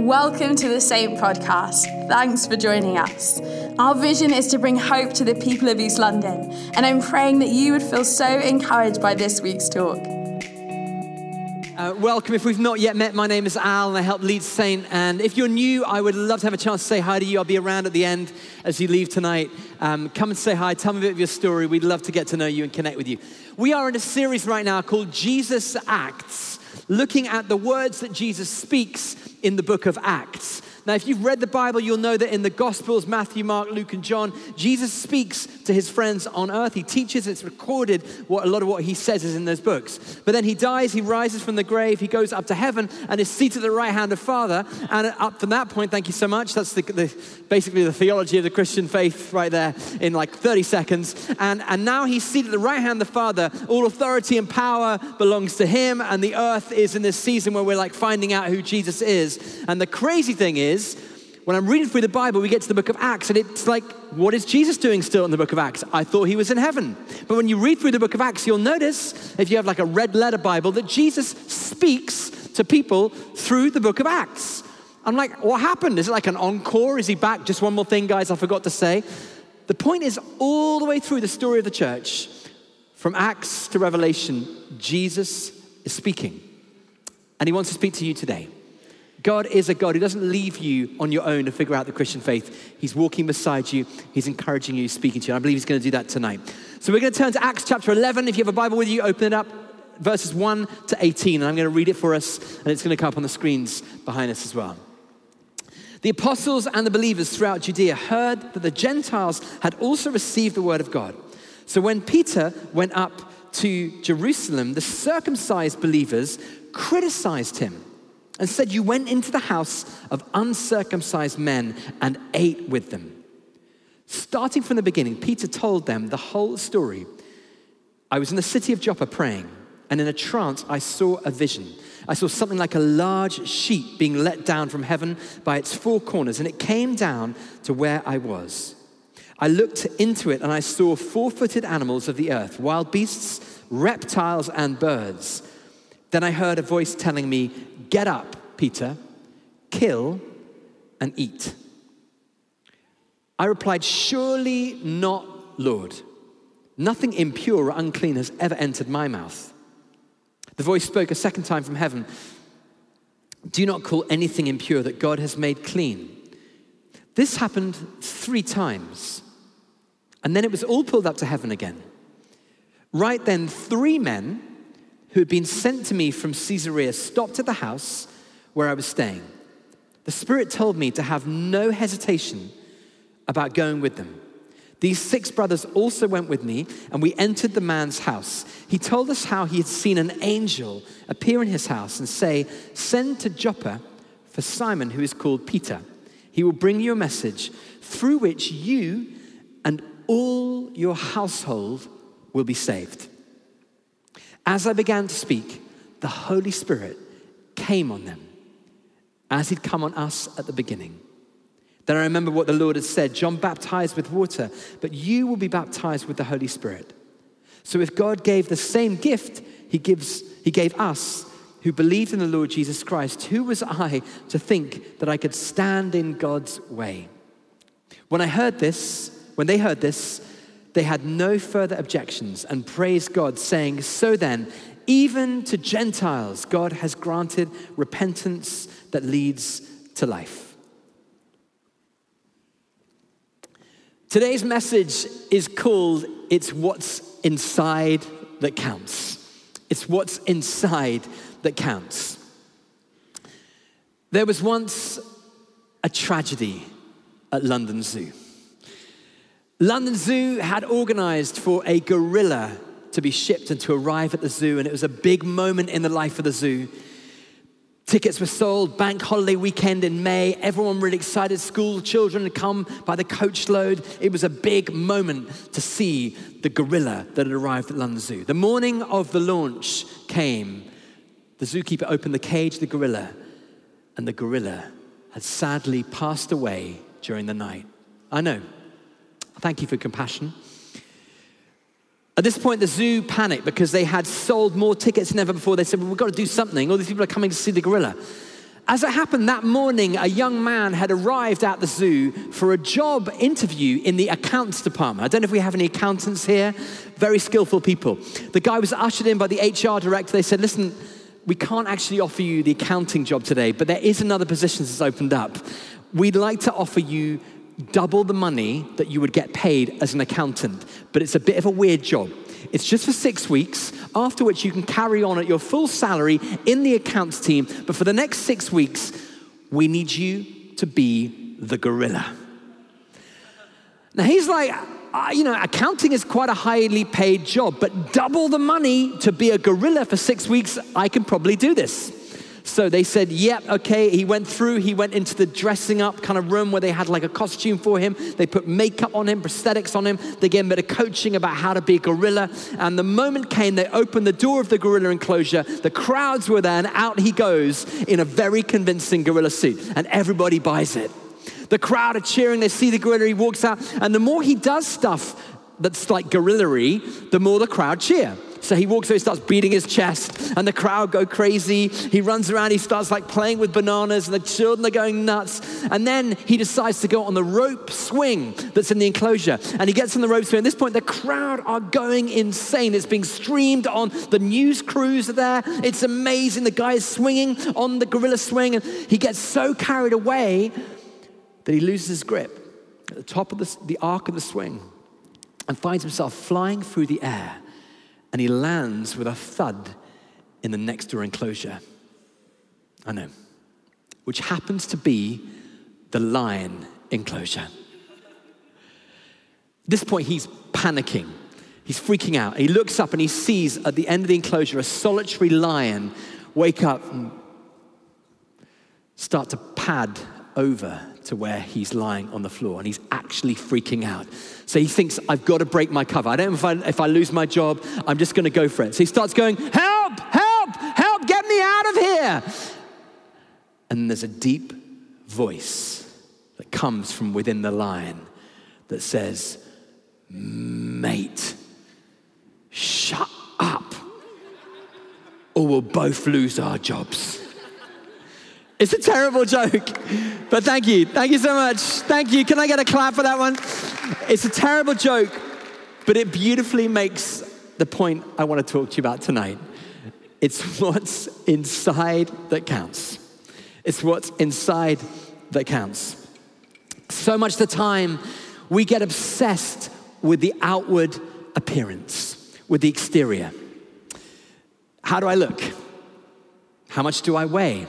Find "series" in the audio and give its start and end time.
24.00-24.46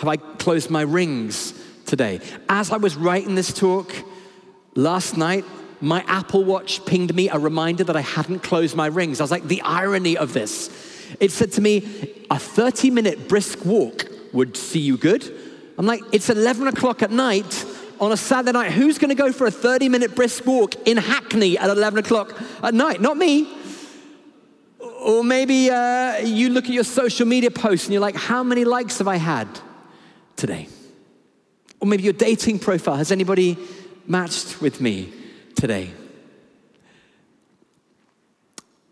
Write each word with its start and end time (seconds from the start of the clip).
Have 0.00 0.08
I 0.08 0.16
closed 0.16 0.70
my 0.70 0.80
rings 0.80 1.52
today? 1.84 2.20
As 2.48 2.72
I 2.72 2.78
was 2.78 2.96
writing 2.96 3.34
this 3.34 3.52
talk 3.52 3.94
last 4.74 5.18
night, 5.18 5.44
my 5.82 6.02
Apple 6.06 6.42
Watch 6.42 6.86
pinged 6.86 7.14
me 7.14 7.28
a 7.28 7.38
reminder 7.38 7.84
that 7.84 7.96
I 7.96 8.00
hadn't 8.00 8.42
closed 8.42 8.74
my 8.74 8.86
rings. 8.86 9.20
I 9.20 9.24
was 9.24 9.30
like, 9.30 9.44
the 9.44 9.60
irony 9.60 10.16
of 10.16 10.32
this. 10.32 10.70
It 11.20 11.32
said 11.32 11.52
to 11.52 11.60
me, 11.60 12.24
a 12.30 12.38
30 12.38 12.90
minute 12.90 13.28
brisk 13.28 13.66
walk 13.66 14.06
would 14.32 14.56
see 14.56 14.78
you 14.78 14.96
good. 14.96 15.22
I'm 15.76 15.84
like, 15.84 16.00
it's 16.12 16.30
11 16.30 16.68
o'clock 16.68 17.02
at 17.02 17.10
night 17.10 17.66
on 18.00 18.10
a 18.10 18.16
Saturday 18.16 18.52
night. 18.52 18.72
Who's 18.72 18.96
going 18.96 19.10
to 19.10 19.14
go 19.14 19.32
for 19.32 19.46
a 19.46 19.50
30 19.50 19.90
minute 19.90 20.14
brisk 20.14 20.46
walk 20.46 20.76
in 20.88 20.96
Hackney 20.96 21.58
at 21.58 21.68
11 21.68 21.98
o'clock 21.98 22.40
at 22.62 22.72
night? 22.72 23.02
Not 23.02 23.18
me. 23.18 23.54
Or 24.78 25.22
maybe 25.22 25.68
uh, 25.68 26.20
you 26.20 26.48
look 26.48 26.64
at 26.64 26.70
your 26.70 26.84
social 26.84 27.26
media 27.26 27.50
posts 27.50 27.84
and 27.84 27.92
you're 27.92 28.00
like, 28.00 28.16
how 28.16 28.42
many 28.42 28.64
likes 28.64 28.96
have 28.96 29.06
I 29.06 29.16
had? 29.16 29.46
Today? 30.40 30.66
Or 31.78 31.86
maybe 31.86 32.02
your 32.02 32.12
dating 32.12 32.58
profile. 32.58 32.96
Has 32.96 33.12
anybody 33.12 33.56
matched 34.06 34.60
with 34.60 34.80
me 34.80 35.12
today? 35.54 35.90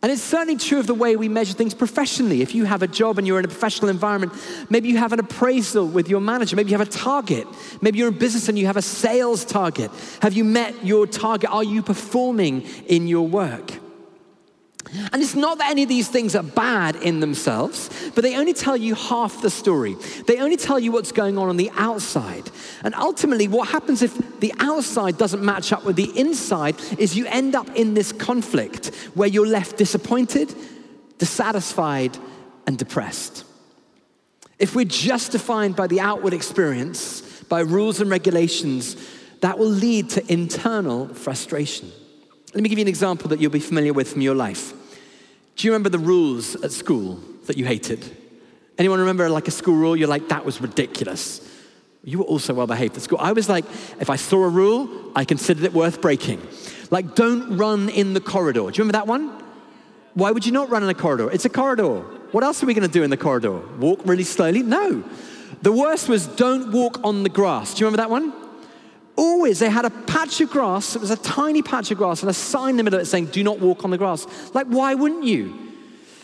And 0.00 0.12
it's 0.12 0.22
certainly 0.22 0.56
true 0.56 0.78
of 0.78 0.86
the 0.86 0.94
way 0.94 1.16
we 1.16 1.28
measure 1.28 1.54
things 1.54 1.74
professionally. 1.74 2.40
If 2.40 2.54
you 2.54 2.64
have 2.66 2.82
a 2.82 2.86
job 2.86 3.18
and 3.18 3.26
you're 3.26 3.40
in 3.40 3.44
a 3.44 3.48
professional 3.48 3.88
environment, 3.88 4.32
maybe 4.70 4.88
you 4.88 4.96
have 4.96 5.12
an 5.12 5.18
appraisal 5.18 5.88
with 5.88 6.08
your 6.08 6.20
manager, 6.20 6.54
maybe 6.54 6.70
you 6.70 6.78
have 6.78 6.86
a 6.86 6.90
target, 6.90 7.48
maybe 7.82 7.98
you're 7.98 8.08
in 8.08 8.18
business 8.18 8.48
and 8.48 8.56
you 8.56 8.66
have 8.66 8.76
a 8.76 8.82
sales 8.82 9.44
target. 9.44 9.90
Have 10.22 10.34
you 10.34 10.44
met 10.44 10.84
your 10.84 11.06
target? 11.08 11.50
Are 11.50 11.64
you 11.64 11.82
performing 11.82 12.62
in 12.86 13.08
your 13.08 13.26
work? 13.26 13.72
And 15.12 15.22
it's 15.22 15.34
not 15.34 15.58
that 15.58 15.70
any 15.70 15.82
of 15.82 15.88
these 15.88 16.08
things 16.08 16.34
are 16.34 16.42
bad 16.42 16.96
in 16.96 17.20
themselves, 17.20 17.90
but 18.14 18.22
they 18.22 18.36
only 18.36 18.54
tell 18.54 18.76
you 18.76 18.94
half 18.94 19.42
the 19.42 19.50
story. 19.50 19.94
They 20.26 20.38
only 20.38 20.56
tell 20.56 20.78
you 20.78 20.92
what's 20.92 21.12
going 21.12 21.36
on 21.36 21.48
on 21.48 21.56
the 21.56 21.70
outside. 21.74 22.50
And 22.82 22.94
ultimately, 22.94 23.48
what 23.48 23.68
happens 23.68 24.02
if 24.02 24.40
the 24.40 24.52
outside 24.60 25.18
doesn't 25.18 25.44
match 25.44 25.72
up 25.72 25.84
with 25.84 25.96
the 25.96 26.18
inside 26.18 26.76
is 26.98 27.16
you 27.16 27.26
end 27.26 27.54
up 27.54 27.68
in 27.76 27.94
this 27.94 28.12
conflict 28.12 28.94
where 29.14 29.28
you're 29.28 29.46
left 29.46 29.76
disappointed, 29.76 30.54
dissatisfied, 31.18 32.16
and 32.66 32.78
depressed. 32.78 33.44
If 34.58 34.74
we're 34.74 34.86
just 34.86 35.32
defined 35.32 35.76
by 35.76 35.86
the 35.86 36.00
outward 36.00 36.32
experience, 36.32 37.20
by 37.42 37.60
rules 37.60 38.00
and 38.00 38.10
regulations, 38.10 38.96
that 39.40 39.58
will 39.58 39.68
lead 39.68 40.10
to 40.10 40.32
internal 40.32 41.08
frustration. 41.14 41.92
Let 42.54 42.62
me 42.62 42.68
give 42.68 42.78
you 42.78 42.84
an 42.84 42.88
example 42.88 43.28
that 43.28 43.40
you'll 43.40 43.50
be 43.50 43.60
familiar 43.60 43.92
with 43.92 44.12
from 44.12 44.22
your 44.22 44.34
life. 44.34 44.72
Do 45.58 45.66
you 45.66 45.72
remember 45.72 45.88
the 45.88 45.98
rules 45.98 46.54
at 46.62 46.70
school 46.70 47.18
that 47.46 47.56
you 47.56 47.64
hated? 47.64 48.16
Anyone 48.78 49.00
remember 49.00 49.28
like 49.28 49.48
a 49.48 49.50
school 49.50 49.74
rule? 49.74 49.96
You're 49.96 50.06
like, 50.06 50.28
that 50.28 50.44
was 50.44 50.60
ridiculous. 50.60 51.40
You 52.04 52.18
were 52.18 52.24
also 52.26 52.54
well 52.54 52.68
behaved 52.68 52.96
at 52.96 53.02
school. 53.02 53.18
I 53.20 53.32
was 53.32 53.48
like, 53.48 53.64
if 53.98 54.08
I 54.08 54.14
saw 54.14 54.44
a 54.44 54.48
rule, 54.48 54.88
I 55.16 55.24
considered 55.24 55.64
it 55.64 55.72
worth 55.72 56.00
breaking. 56.00 56.40
Like, 56.92 57.16
don't 57.16 57.56
run 57.56 57.88
in 57.88 58.14
the 58.14 58.20
corridor. 58.20 58.60
Do 58.60 58.66
you 58.66 58.84
remember 58.84 58.92
that 58.92 59.08
one? 59.08 59.42
Why 60.14 60.30
would 60.30 60.46
you 60.46 60.52
not 60.52 60.70
run 60.70 60.84
in 60.84 60.88
a 60.88 60.94
corridor? 60.94 61.28
It's 61.28 61.44
a 61.44 61.50
corridor. 61.50 62.02
What 62.30 62.44
else 62.44 62.62
are 62.62 62.66
we 62.66 62.72
going 62.72 62.86
to 62.86 62.92
do 62.92 63.02
in 63.02 63.10
the 63.10 63.16
corridor? 63.16 63.58
Walk 63.78 64.02
really 64.04 64.22
slowly? 64.22 64.62
No. 64.62 65.02
The 65.62 65.72
worst 65.72 66.08
was 66.08 66.28
don't 66.28 66.70
walk 66.70 67.00
on 67.02 67.24
the 67.24 67.28
grass. 67.28 67.74
Do 67.74 67.80
you 67.80 67.86
remember 67.86 68.02
that 68.04 68.10
one? 68.10 68.32
Always, 69.18 69.58
they 69.58 69.68
had 69.68 69.84
a 69.84 69.90
patch 69.90 70.40
of 70.40 70.48
grass. 70.48 70.94
It 70.94 71.00
was 71.00 71.10
a 71.10 71.16
tiny 71.16 71.60
patch 71.60 71.90
of 71.90 71.98
grass 71.98 72.22
and 72.22 72.30
a 72.30 72.32
sign 72.32 72.70
in 72.70 72.76
the 72.76 72.84
middle 72.84 73.00
of 73.00 73.02
it 73.02 73.06
saying, 73.06 73.26
Do 73.26 73.42
not 73.42 73.58
walk 73.58 73.84
on 73.84 73.90
the 73.90 73.98
grass. 73.98 74.24
Like, 74.54 74.68
why 74.68 74.94
wouldn't 74.94 75.24
you? 75.24 75.58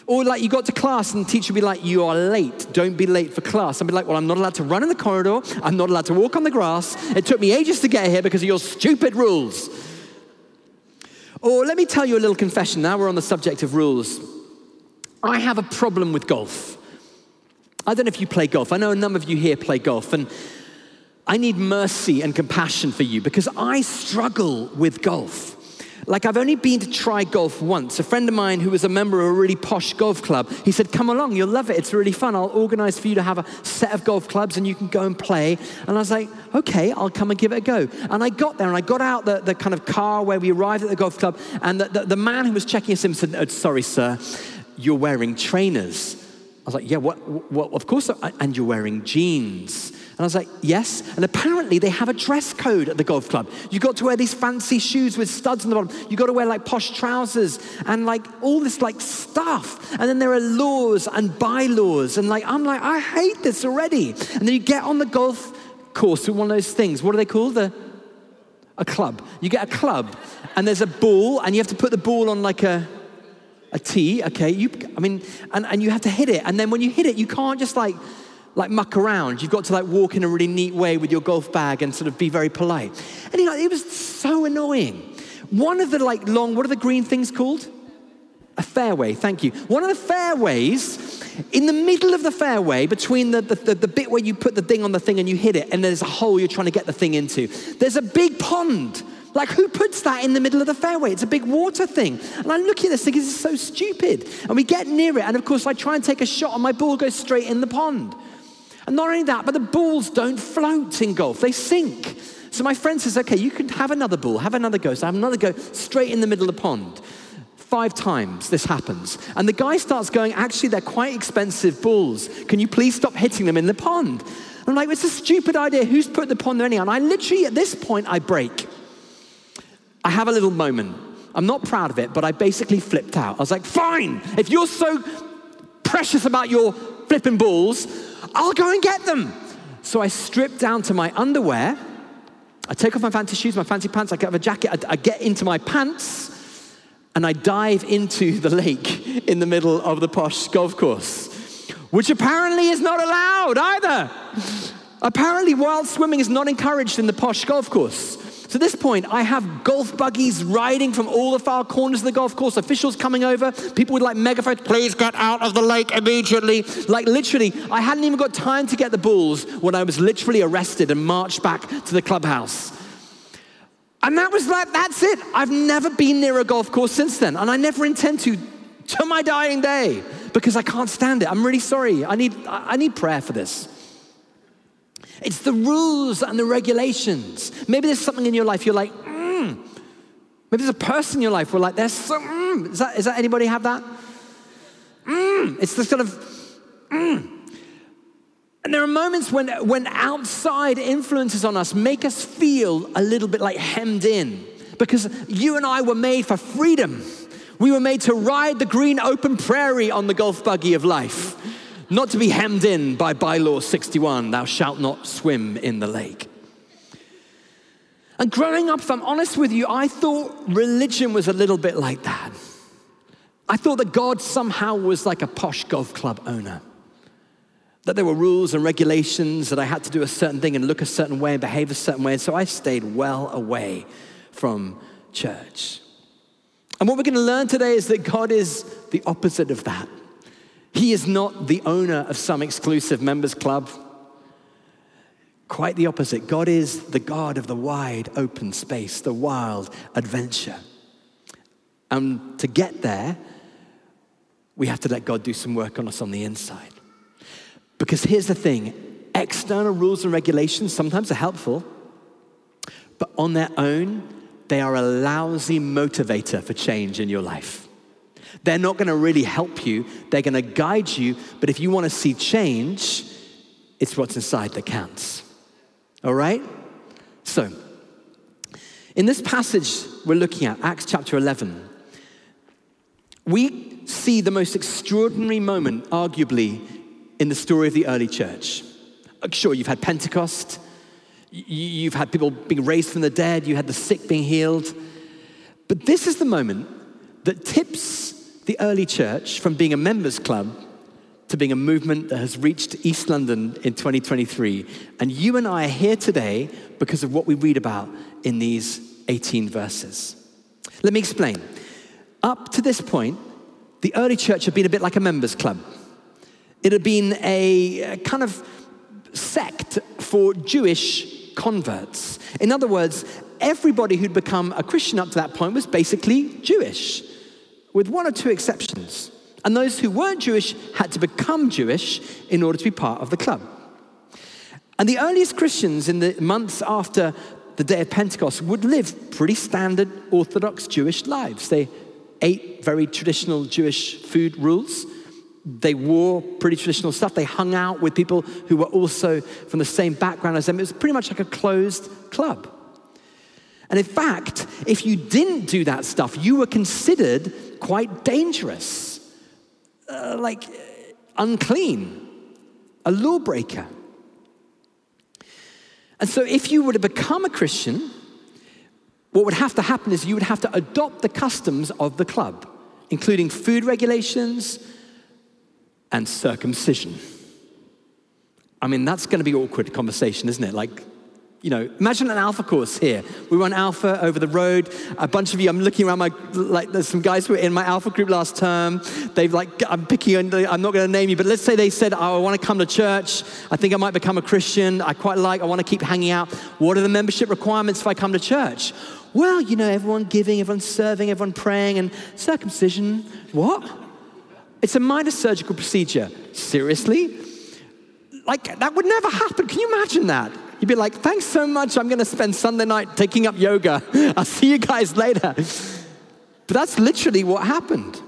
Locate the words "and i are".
305.37-305.69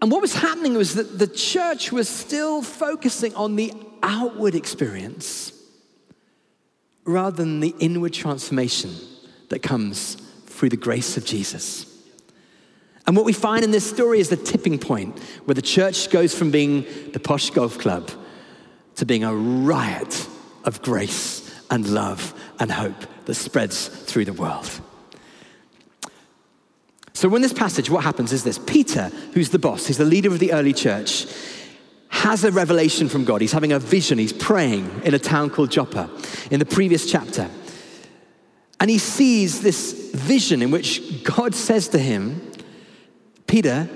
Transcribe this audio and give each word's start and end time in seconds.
And 0.00 0.12
what 0.12 0.22
was 0.22 0.32
happening 0.32 0.74
was 0.74 0.94
that 0.94 1.18
the 1.18 1.26
church 1.26 1.90
was 1.90 2.08
still 2.08 2.62
focusing 2.62 3.34
on 3.34 3.56
the 3.56 3.72
outward 4.00 4.54
experience 4.54 5.52
rather 7.04 7.38
than 7.38 7.58
the 7.58 7.74
inward 7.80 8.12
transformation 8.12 8.94
that 9.48 9.58
comes 9.58 10.14
through 10.46 10.68
the 10.68 10.76
grace 10.76 11.16
of 11.16 11.24
Jesus. 11.24 11.84
And 13.08 13.16
what 13.16 13.24
we 13.24 13.32
find 13.32 13.64
in 13.64 13.72
this 13.72 13.90
story 13.90 14.20
is 14.20 14.28
the 14.28 14.36
tipping 14.36 14.78
point 14.78 15.18
where 15.46 15.56
the 15.56 15.62
church 15.62 16.10
goes 16.10 16.32
from 16.32 16.52
being 16.52 16.86
the 17.12 17.18
posh 17.18 17.50
golf 17.50 17.76
club 17.76 18.08
to 19.00 19.06
being 19.06 19.24
a 19.24 19.34
riot 19.34 20.28
of 20.64 20.82
grace 20.82 21.50
and 21.70 21.88
love 21.88 22.34
and 22.58 22.70
hope 22.70 23.06
that 23.24 23.34
spreads 23.34 23.88
through 23.88 24.26
the 24.26 24.32
world. 24.34 24.68
So, 27.14 27.34
in 27.34 27.40
this 27.40 27.54
passage, 27.54 27.88
what 27.88 28.04
happens 28.04 28.30
is 28.30 28.44
this 28.44 28.58
Peter, 28.58 29.10
who's 29.32 29.48
the 29.48 29.58
boss, 29.58 29.86
he's 29.86 29.96
the 29.96 30.04
leader 30.04 30.28
of 30.28 30.38
the 30.38 30.52
early 30.52 30.74
church, 30.74 31.26
has 32.10 32.44
a 32.44 32.52
revelation 32.52 33.08
from 33.08 33.24
God. 33.24 33.40
He's 33.40 33.52
having 33.52 33.72
a 33.72 33.78
vision. 33.78 34.18
He's 34.18 34.34
praying 34.34 35.02
in 35.02 35.14
a 35.14 35.18
town 35.18 35.48
called 35.48 35.70
Joppa 35.70 36.10
in 36.50 36.58
the 36.58 36.66
previous 36.66 37.10
chapter. 37.10 37.48
And 38.80 38.90
he 38.90 38.98
sees 38.98 39.62
this 39.62 40.12
vision 40.12 40.60
in 40.60 40.70
which 40.70 41.24
God 41.24 41.54
says 41.54 41.88
to 41.88 41.98
him, 41.98 42.52
Peter, 43.46 43.88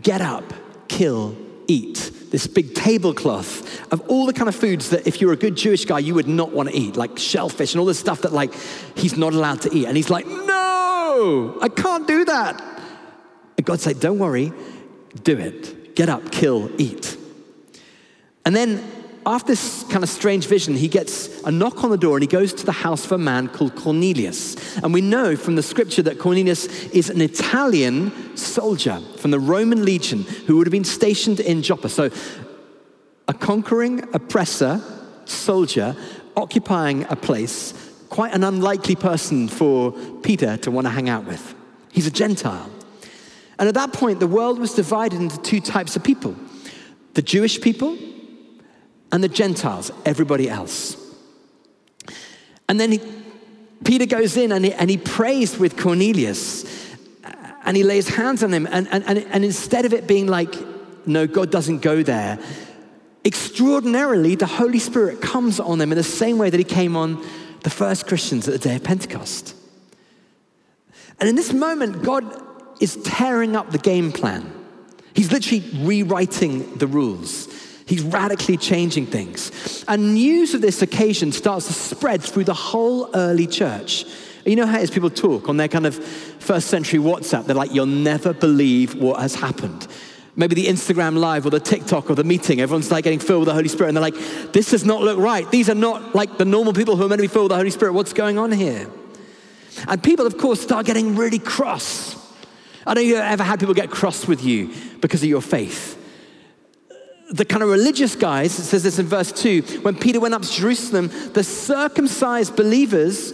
get 0.00 0.20
up, 0.20 0.52
kill, 0.86 1.36
eat 1.66 2.12
this 2.30 2.46
big 2.46 2.74
tablecloth 2.74 3.92
of 3.92 4.00
all 4.08 4.26
the 4.26 4.32
kind 4.32 4.48
of 4.48 4.54
foods 4.54 4.90
that 4.90 5.06
if 5.06 5.20
you're 5.20 5.32
a 5.32 5.36
good 5.36 5.56
Jewish 5.56 5.84
guy, 5.84 5.98
you 6.00 6.14
would 6.14 6.28
not 6.28 6.52
want 6.52 6.68
to 6.68 6.76
eat, 6.76 6.96
like 6.96 7.18
shellfish 7.18 7.72
and 7.72 7.80
all 7.80 7.86
this 7.86 7.98
stuff 7.98 8.22
that 8.22 8.32
like 8.32 8.52
he's 8.96 9.16
not 9.16 9.32
allowed 9.32 9.62
to 9.62 9.74
eat. 9.74 9.86
And 9.86 9.96
he's 9.96 10.10
like, 10.10 10.26
no, 10.26 11.58
I 11.60 11.68
can't 11.68 12.06
do 12.06 12.24
that. 12.24 12.62
And 13.56 13.64
God 13.64 13.80
said, 13.80 14.00
don't 14.00 14.18
worry, 14.18 14.52
do 15.22 15.38
it. 15.38 15.94
Get 15.94 16.08
up, 16.08 16.30
kill, 16.30 16.70
eat. 16.78 17.16
And 18.44 18.54
then 18.54 18.84
after 19.26 19.48
this 19.48 19.82
kind 19.90 20.04
of 20.04 20.08
strange 20.08 20.46
vision, 20.46 20.76
he 20.76 20.86
gets 20.86 21.42
a 21.42 21.50
knock 21.50 21.82
on 21.82 21.90
the 21.90 21.98
door 21.98 22.16
and 22.16 22.22
he 22.22 22.28
goes 22.28 22.52
to 22.54 22.64
the 22.64 22.70
house 22.70 23.04
of 23.04 23.12
a 23.12 23.18
man 23.18 23.48
called 23.48 23.74
Cornelius. 23.74 24.76
And 24.76 24.94
we 24.94 25.00
know 25.00 25.34
from 25.34 25.56
the 25.56 25.64
scripture 25.64 26.02
that 26.02 26.20
Cornelius 26.20 26.66
is 26.90 27.10
an 27.10 27.20
Italian 27.20 28.36
soldier 28.36 29.00
from 29.16 29.32
the 29.32 29.40
Roman 29.40 29.84
legion 29.84 30.22
who 30.46 30.56
would 30.56 30.68
have 30.68 30.72
been 30.72 30.84
stationed 30.84 31.40
in 31.40 31.62
Joppa. 31.62 31.88
So, 31.88 32.10
a 33.26 33.34
conquering 33.34 34.14
oppressor 34.14 34.80
soldier 35.24 35.96
occupying 36.36 37.04
a 37.10 37.16
place, 37.16 37.74
quite 38.08 38.32
an 38.32 38.44
unlikely 38.44 38.94
person 38.94 39.48
for 39.48 39.90
Peter 40.22 40.56
to 40.58 40.70
want 40.70 40.86
to 40.86 40.90
hang 40.90 41.08
out 41.08 41.24
with. 41.26 41.52
He's 41.90 42.06
a 42.06 42.12
Gentile. 42.12 42.70
And 43.58 43.68
at 43.68 43.74
that 43.74 43.92
point, 43.92 44.20
the 44.20 44.28
world 44.28 44.60
was 44.60 44.74
divided 44.74 45.20
into 45.20 45.40
two 45.42 45.60
types 45.60 45.96
of 45.96 46.04
people 46.04 46.36
the 47.14 47.22
Jewish 47.22 47.60
people 47.60 47.96
and 49.12 49.22
the 49.22 49.28
Gentiles, 49.28 49.90
everybody 50.04 50.48
else. 50.48 50.96
And 52.68 52.80
then 52.80 52.92
he, 52.92 53.00
Peter 53.84 54.06
goes 54.06 54.36
in 54.36 54.52
and 54.52 54.64
he, 54.64 54.72
and 54.72 54.90
he 54.90 54.96
prays 54.98 55.58
with 55.58 55.76
Cornelius 55.76 56.64
uh, 57.24 57.32
and 57.64 57.76
he 57.76 57.84
lays 57.84 58.08
hands 58.08 58.42
on 58.42 58.52
him. 58.52 58.66
And, 58.70 58.88
and, 58.90 59.04
and, 59.04 59.18
and 59.18 59.44
instead 59.44 59.84
of 59.84 59.92
it 59.92 60.06
being 60.06 60.26
like, 60.26 60.54
no, 61.06 61.26
God 61.26 61.50
doesn't 61.50 61.82
go 61.82 62.02
there, 62.02 62.38
extraordinarily, 63.24 64.34
the 64.34 64.46
Holy 64.46 64.78
Spirit 64.78 65.20
comes 65.20 65.60
on 65.60 65.78
them 65.78 65.92
in 65.92 65.98
the 65.98 66.04
same 66.04 66.38
way 66.38 66.50
that 66.50 66.58
he 66.58 66.64
came 66.64 66.96
on 66.96 67.24
the 67.62 67.70
first 67.70 68.06
Christians 68.06 68.48
at 68.48 68.52
the 68.52 68.58
day 68.58 68.76
of 68.76 68.84
Pentecost. 68.84 69.54
And 71.18 71.28
in 71.28 71.34
this 71.34 71.52
moment, 71.52 72.02
God 72.02 72.24
is 72.80 72.96
tearing 73.04 73.56
up 73.56 73.70
the 73.70 73.78
game 73.78 74.12
plan. 74.12 74.52
He's 75.14 75.32
literally 75.32 75.64
rewriting 75.84 76.76
the 76.76 76.86
rules. 76.86 77.48
He's 77.86 78.02
radically 78.02 78.56
changing 78.56 79.06
things. 79.06 79.84
And 79.86 80.14
news 80.14 80.54
of 80.54 80.60
this 80.60 80.82
occasion 80.82 81.30
starts 81.30 81.68
to 81.68 81.72
spread 81.72 82.20
through 82.20 82.44
the 82.44 82.54
whole 82.54 83.08
early 83.14 83.46
church. 83.46 84.04
You 84.44 84.56
know 84.56 84.66
how 84.66 84.78
it 84.78 84.82
is 84.82 84.90
people 84.90 85.10
talk 85.10 85.48
on 85.48 85.56
their 85.56 85.68
kind 85.68 85.86
of 85.86 85.94
first 85.94 86.68
century 86.68 86.98
WhatsApp, 86.98 87.46
they're 87.46 87.56
like, 87.56 87.72
you'll 87.72 87.86
never 87.86 88.32
believe 88.32 88.94
what 88.96 89.20
has 89.20 89.36
happened. 89.36 89.86
Maybe 90.34 90.54
the 90.54 90.66
Instagram 90.66 91.16
live 91.16 91.46
or 91.46 91.50
the 91.50 91.60
TikTok 91.60 92.10
or 92.10 92.14
the 92.14 92.24
meeting, 92.24 92.60
everyone's 92.60 92.90
like 92.90 93.04
getting 93.04 93.20
filled 93.20 93.40
with 93.40 93.46
the 93.48 93.54
Holy 93.54 93.68
Spirit 93.68 93.88
and 93.88 93.96
they're 93.96 94.02
like, 94.02 94.52
this 94.52 94.70
does 94.70 94.84
not 94.84 95.02
look 95.02 95.18
right. 95.18 95.48
These 95.50 95.70
are 95.70 95.74
not 95.74 96.14
like 96.14 96.38
the 96.38 96.44
normal 96.44 96.72
people 96.72 96.96
who 96.96 97.04
are 97.04 97.08
meant 97.08 97.20
to 97.20 97.28
be 97.28 97.32
filled 97.32 97.44
with 97.44 97.50
the 97.50 97.56
Holy 97.56 97.70
Spirit. 97.70 97.94
What's 97.94 98.12
going 98.12 98.36
on 98.36 98.52
here? 98.52 98.90
And 99.88 100.02
people, 100.02 100.26
of 100.26 100.36
course, 100.38 100.60
start 100.60 100.86
getting 100.86 101.16
really 101.16 101.38
cross. 101.38 102.14
I 102.86 102.94
don't 102.94 103.04
know 103.04 103.10
if 103.10 103.16
you 103.16 103.16
ever 103.16 103.42
had 103.42 103.60
people 103.60 103.74
get 103.74 103.90
cross 103.90 104.26
with 104.26 104.44
you 104.44 104.72
because 105.00 105.22
of 105.22 105.28
your 105.28 105.40
faith 105.40 106.02
the 107.30 107.44
kind 107.44 107.62
of 107.62 107.68
religious 107.68 108.14
guys, 108.14 108.58
it 108.58 108.64
says 108.64 108.82
this 108.82 108.98
in 108.98 109.06
verse 109.06 109.32
2, 109.32 109.80
when 109.82 109.96
Peter 109.96 110.20
went 110.20 110.34
up 110.34 110.42
to 110.42 110.50
Jerusalem, 110.50 111.10
the 111.32 111.42
circumcised 111.42 112.54
believers, 112.54 113.32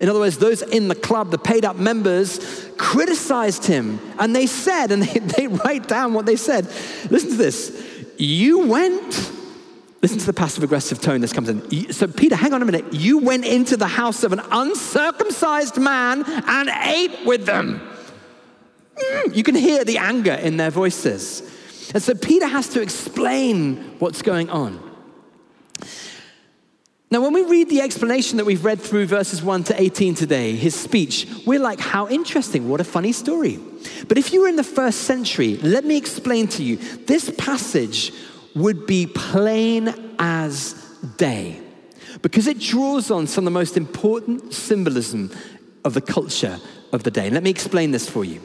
in 0.00 0.08
other 0.08 0.20
words, 0.20 0.38
those 0.38 0.62
in 0.62 0.88
the 0.88 0.94
club, 0.94 1.30
the 1.30 1.38
paid 1.38 1.64
up 1.64 1.76
members, 1.76 2.70
criticized 2.78 3.66
him. 3.66 4.00
And 4.18 4.34
they 4.34 4.46
said, 4.46 4.90
and 4.92 5.02
they, 5.02 5.18
they 5.18 5.46
write 5.46 5.86
down 5.86 6.14
what 6.14 6.24
they 6.24 6.36
said. 6.36 6.64
Listen 7.10 7.30
to 7.30 7.36
this. 7.36 7.86
You 8.16 8.66
went, 8.66 9.32
listen 10.00 10.18
to 10.18 10.26
the 10.26 10.32
passive 10.32 10.64
aggressive 10.64 11.00
tone 11.00 11.20
this 11.20 11.34
comes 11.34 11.50
in. 11.50 11.92
So, 11.92 12.06
Peter, 12.06 12.36
hang 12.36 12.54
on 12.54 12.62
a 12.62 12.64
minute. 12.64 12.92
You 12.94 13.18
went 13.18 13.44
into 13.44 13.76
the 13.76 13.86
house 13.86 14.24
of 14.24 14.32
an 14.32 14.40
uncircumcised 14.50 15.76
man 15.76 16.24
and 16.26 16.70
ate 16.84 17.26
with 17.26 17.44
them. 17.44 17.86
mm, 18.96 19.36
you 19.36 19.42
can 19.42 19.54
hear 19.54 19.84
the 19.84 19.98
anger 19.98 20.32
in 20.32 20.56
their 20.56 20.70
voices. 20.70 21.42
And 21.92 22.02
so 22.02 22.14
Peter 22.14 22.46
has 22.46 22.68
to 22.70 22.82
explain 22.82 23.98
what's 23.98 24.22
going 24.22 24.50
on. 24.50 24.90
Now, 27.12 27.20
when 27.22 27.32
we 27.32 27.42
read 27.42 27.68
the 27.68 27.80
explanation 27.80 28.36
that 28.36 28.44
we've 28.44 28.64
read 28.64 28.80
through 28.80 29.06
verses 29.06 29.42
1 29.42 29.64
to 29.64 29.82
18 29.82 30.14
today, 30.14 30.54
his 30.54 30.76
speech, 30.76 31.26
we're 31.44 31.58
like, 31.58 31.80
how 31.80 32.06
interesting, 32.08 32.68
what 32.68 32.80
a 32.80 32.84
funny 32.84 33.10
story. 33.10 33.58
But 34.06 34.16
if 34.16 34.32
you 34.32 34.42
were 34.42 34.48
in 34.48 34.54
the 34.54 34.62
first 34.62 35.02
century, 35.02 35.56
let 35.56 35.84
me 35.84 35.96
explain 35.96 36.46
to 36.48 36.62
you 36.62 36.76
this 36.76 37.32
passage 37.36 38.12
would 38.54 38.86
be 38.86 39.08
plain 39.08 39.92
as 40.20 40.74
day 41.16 41.60
because 42.22 42.46
it 42.46 42.60
draws 42.60 43.10
on 43.10 43.26
some 43.26 43.42
of 43.42 43.52
the 43.52 43.58
most 43.58 43.76
important 43.76 44.54
symbolism 44.54 45.32
of 45.84 45.94
the 45.94 46.00
culture 46.00 46.60
of 46.92 47.02
the 47.02 47.10
day. 47.10 47.28
Let 47.28 47.42
me 47.42 47.50
explain 47.50 47.90
this 47.90 48.08
for 48.08 48.24
you. 48.24 48.40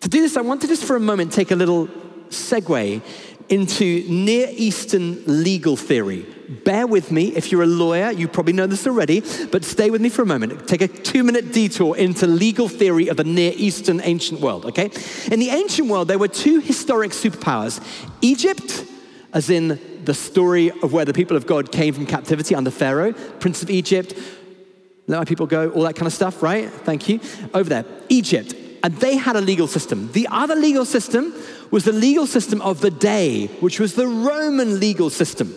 To 0.00 0.08
do 0.08 0.20
this, 0.20 0.36
I 0.36 0.40
want 0.40 0.62
to 0.62 0.66
just 0.66 0.84
for 0.84 0.96
a 0.96 1.00
moment 1.00 1.32
take 1.32 1.52
a 1.52 1.56
little 1.56 1.88
segue 2.30 3.02
into 3.48 4.04
Near 4.08 4.48
Eastern 4.50 5.22
legal 5.26 5.76
theory. 5.76 6.26
Bear 6.64 6.86
with 6.86 7.10
me. 7.10 7.28
If 7.34 7.50
you're 7.50 7.62
a 7.62 7.66
lawyer, 7.66 8.10
you 8.10 8.28
probably 8.28 8.52
know 8.52 8.66
this 8.66 8.86
already, 8.86 9.22
but 9.50 9.64
stay 9.64 9.90
with 9.90 10.00
me 10.00 10.08
for 10.08 10.22
a 10.22 10.26
moment. 10.26 10.68
Take 10.68 10.82
a 10.82 10.88
two 10.88 11.22
minute 11.24 11.52
detour 11.52 11.96
into 11.96 12.26
legal 12.26 12.68
theory 12.68 13.08
of 13.08 13.16
the 13.16 13.24
Near 13.24 13.52
Eastern 13.56 14.00
ancient 14.02 14.40
world, 14.40 14.66
okay? 14.66 14.90
In 15.30 15.40
the 15.40 15.50
ancient 15.50 15.88
world, 15.88 16.08
there 16.08 16.18
were 16.18 16.28
two 16.28 16.60
historic 16.60 17.12
superpowers 17.12 17.82
Egypt, 18.20 18.84
as 19.32 19.50
in 19.50 19.78
the 20.04 20.14
story 20.14 20.70
of 20.70 20.92
where 20.92 21.04
the 21.04 21.12
people 21.12 21.36
of 21.36 21.46
God 21.46 21.70
came 21.70 21.92
from 21.94 22.06
captivity 22.06 22.54
under 22.54 22.70
Pharaoh, 22.70 23.12
Prince 23.12 23.62
of 23.62 23.70
Egypt, 23.70 24.14
let 25.08 25.18
my 25.18 25.24
people 25.24 25.46
go, 25.46 25.70
all 25.70 25.82
that 25.84 25.96
kind 25.96 26.06
of 26.06 26.12
stuff, 26.12 26.42
right? 26.42 26.70
Thank 26.70 27.08
you. 27.08 27.18
Over 27.54 27.68
there, 27.68 27.84
Egypt. 28.10 28.54
And 28.82 28.94
they 28.96 29.16
had 29.16 29.36
a 29.36 29.40
legal 29.40 29.66
system. 29.66 30.12
The 30.12 30.28
other 30.30 30.54
legal 30.54 30.84
system 30.84 31.34
was 31.70 31.84
the 31.84 31.92
legal 31.92 32.26
system 32.26 32.60
of 32.62 32.80
the 32.80 32.90
day, 32.90 33.46
which 33.60 33.78
was 33.78 33.94
the 33.94 34.06
Roman 34.06 34.80
legal 34.80 35.10
system. 35.10 35.54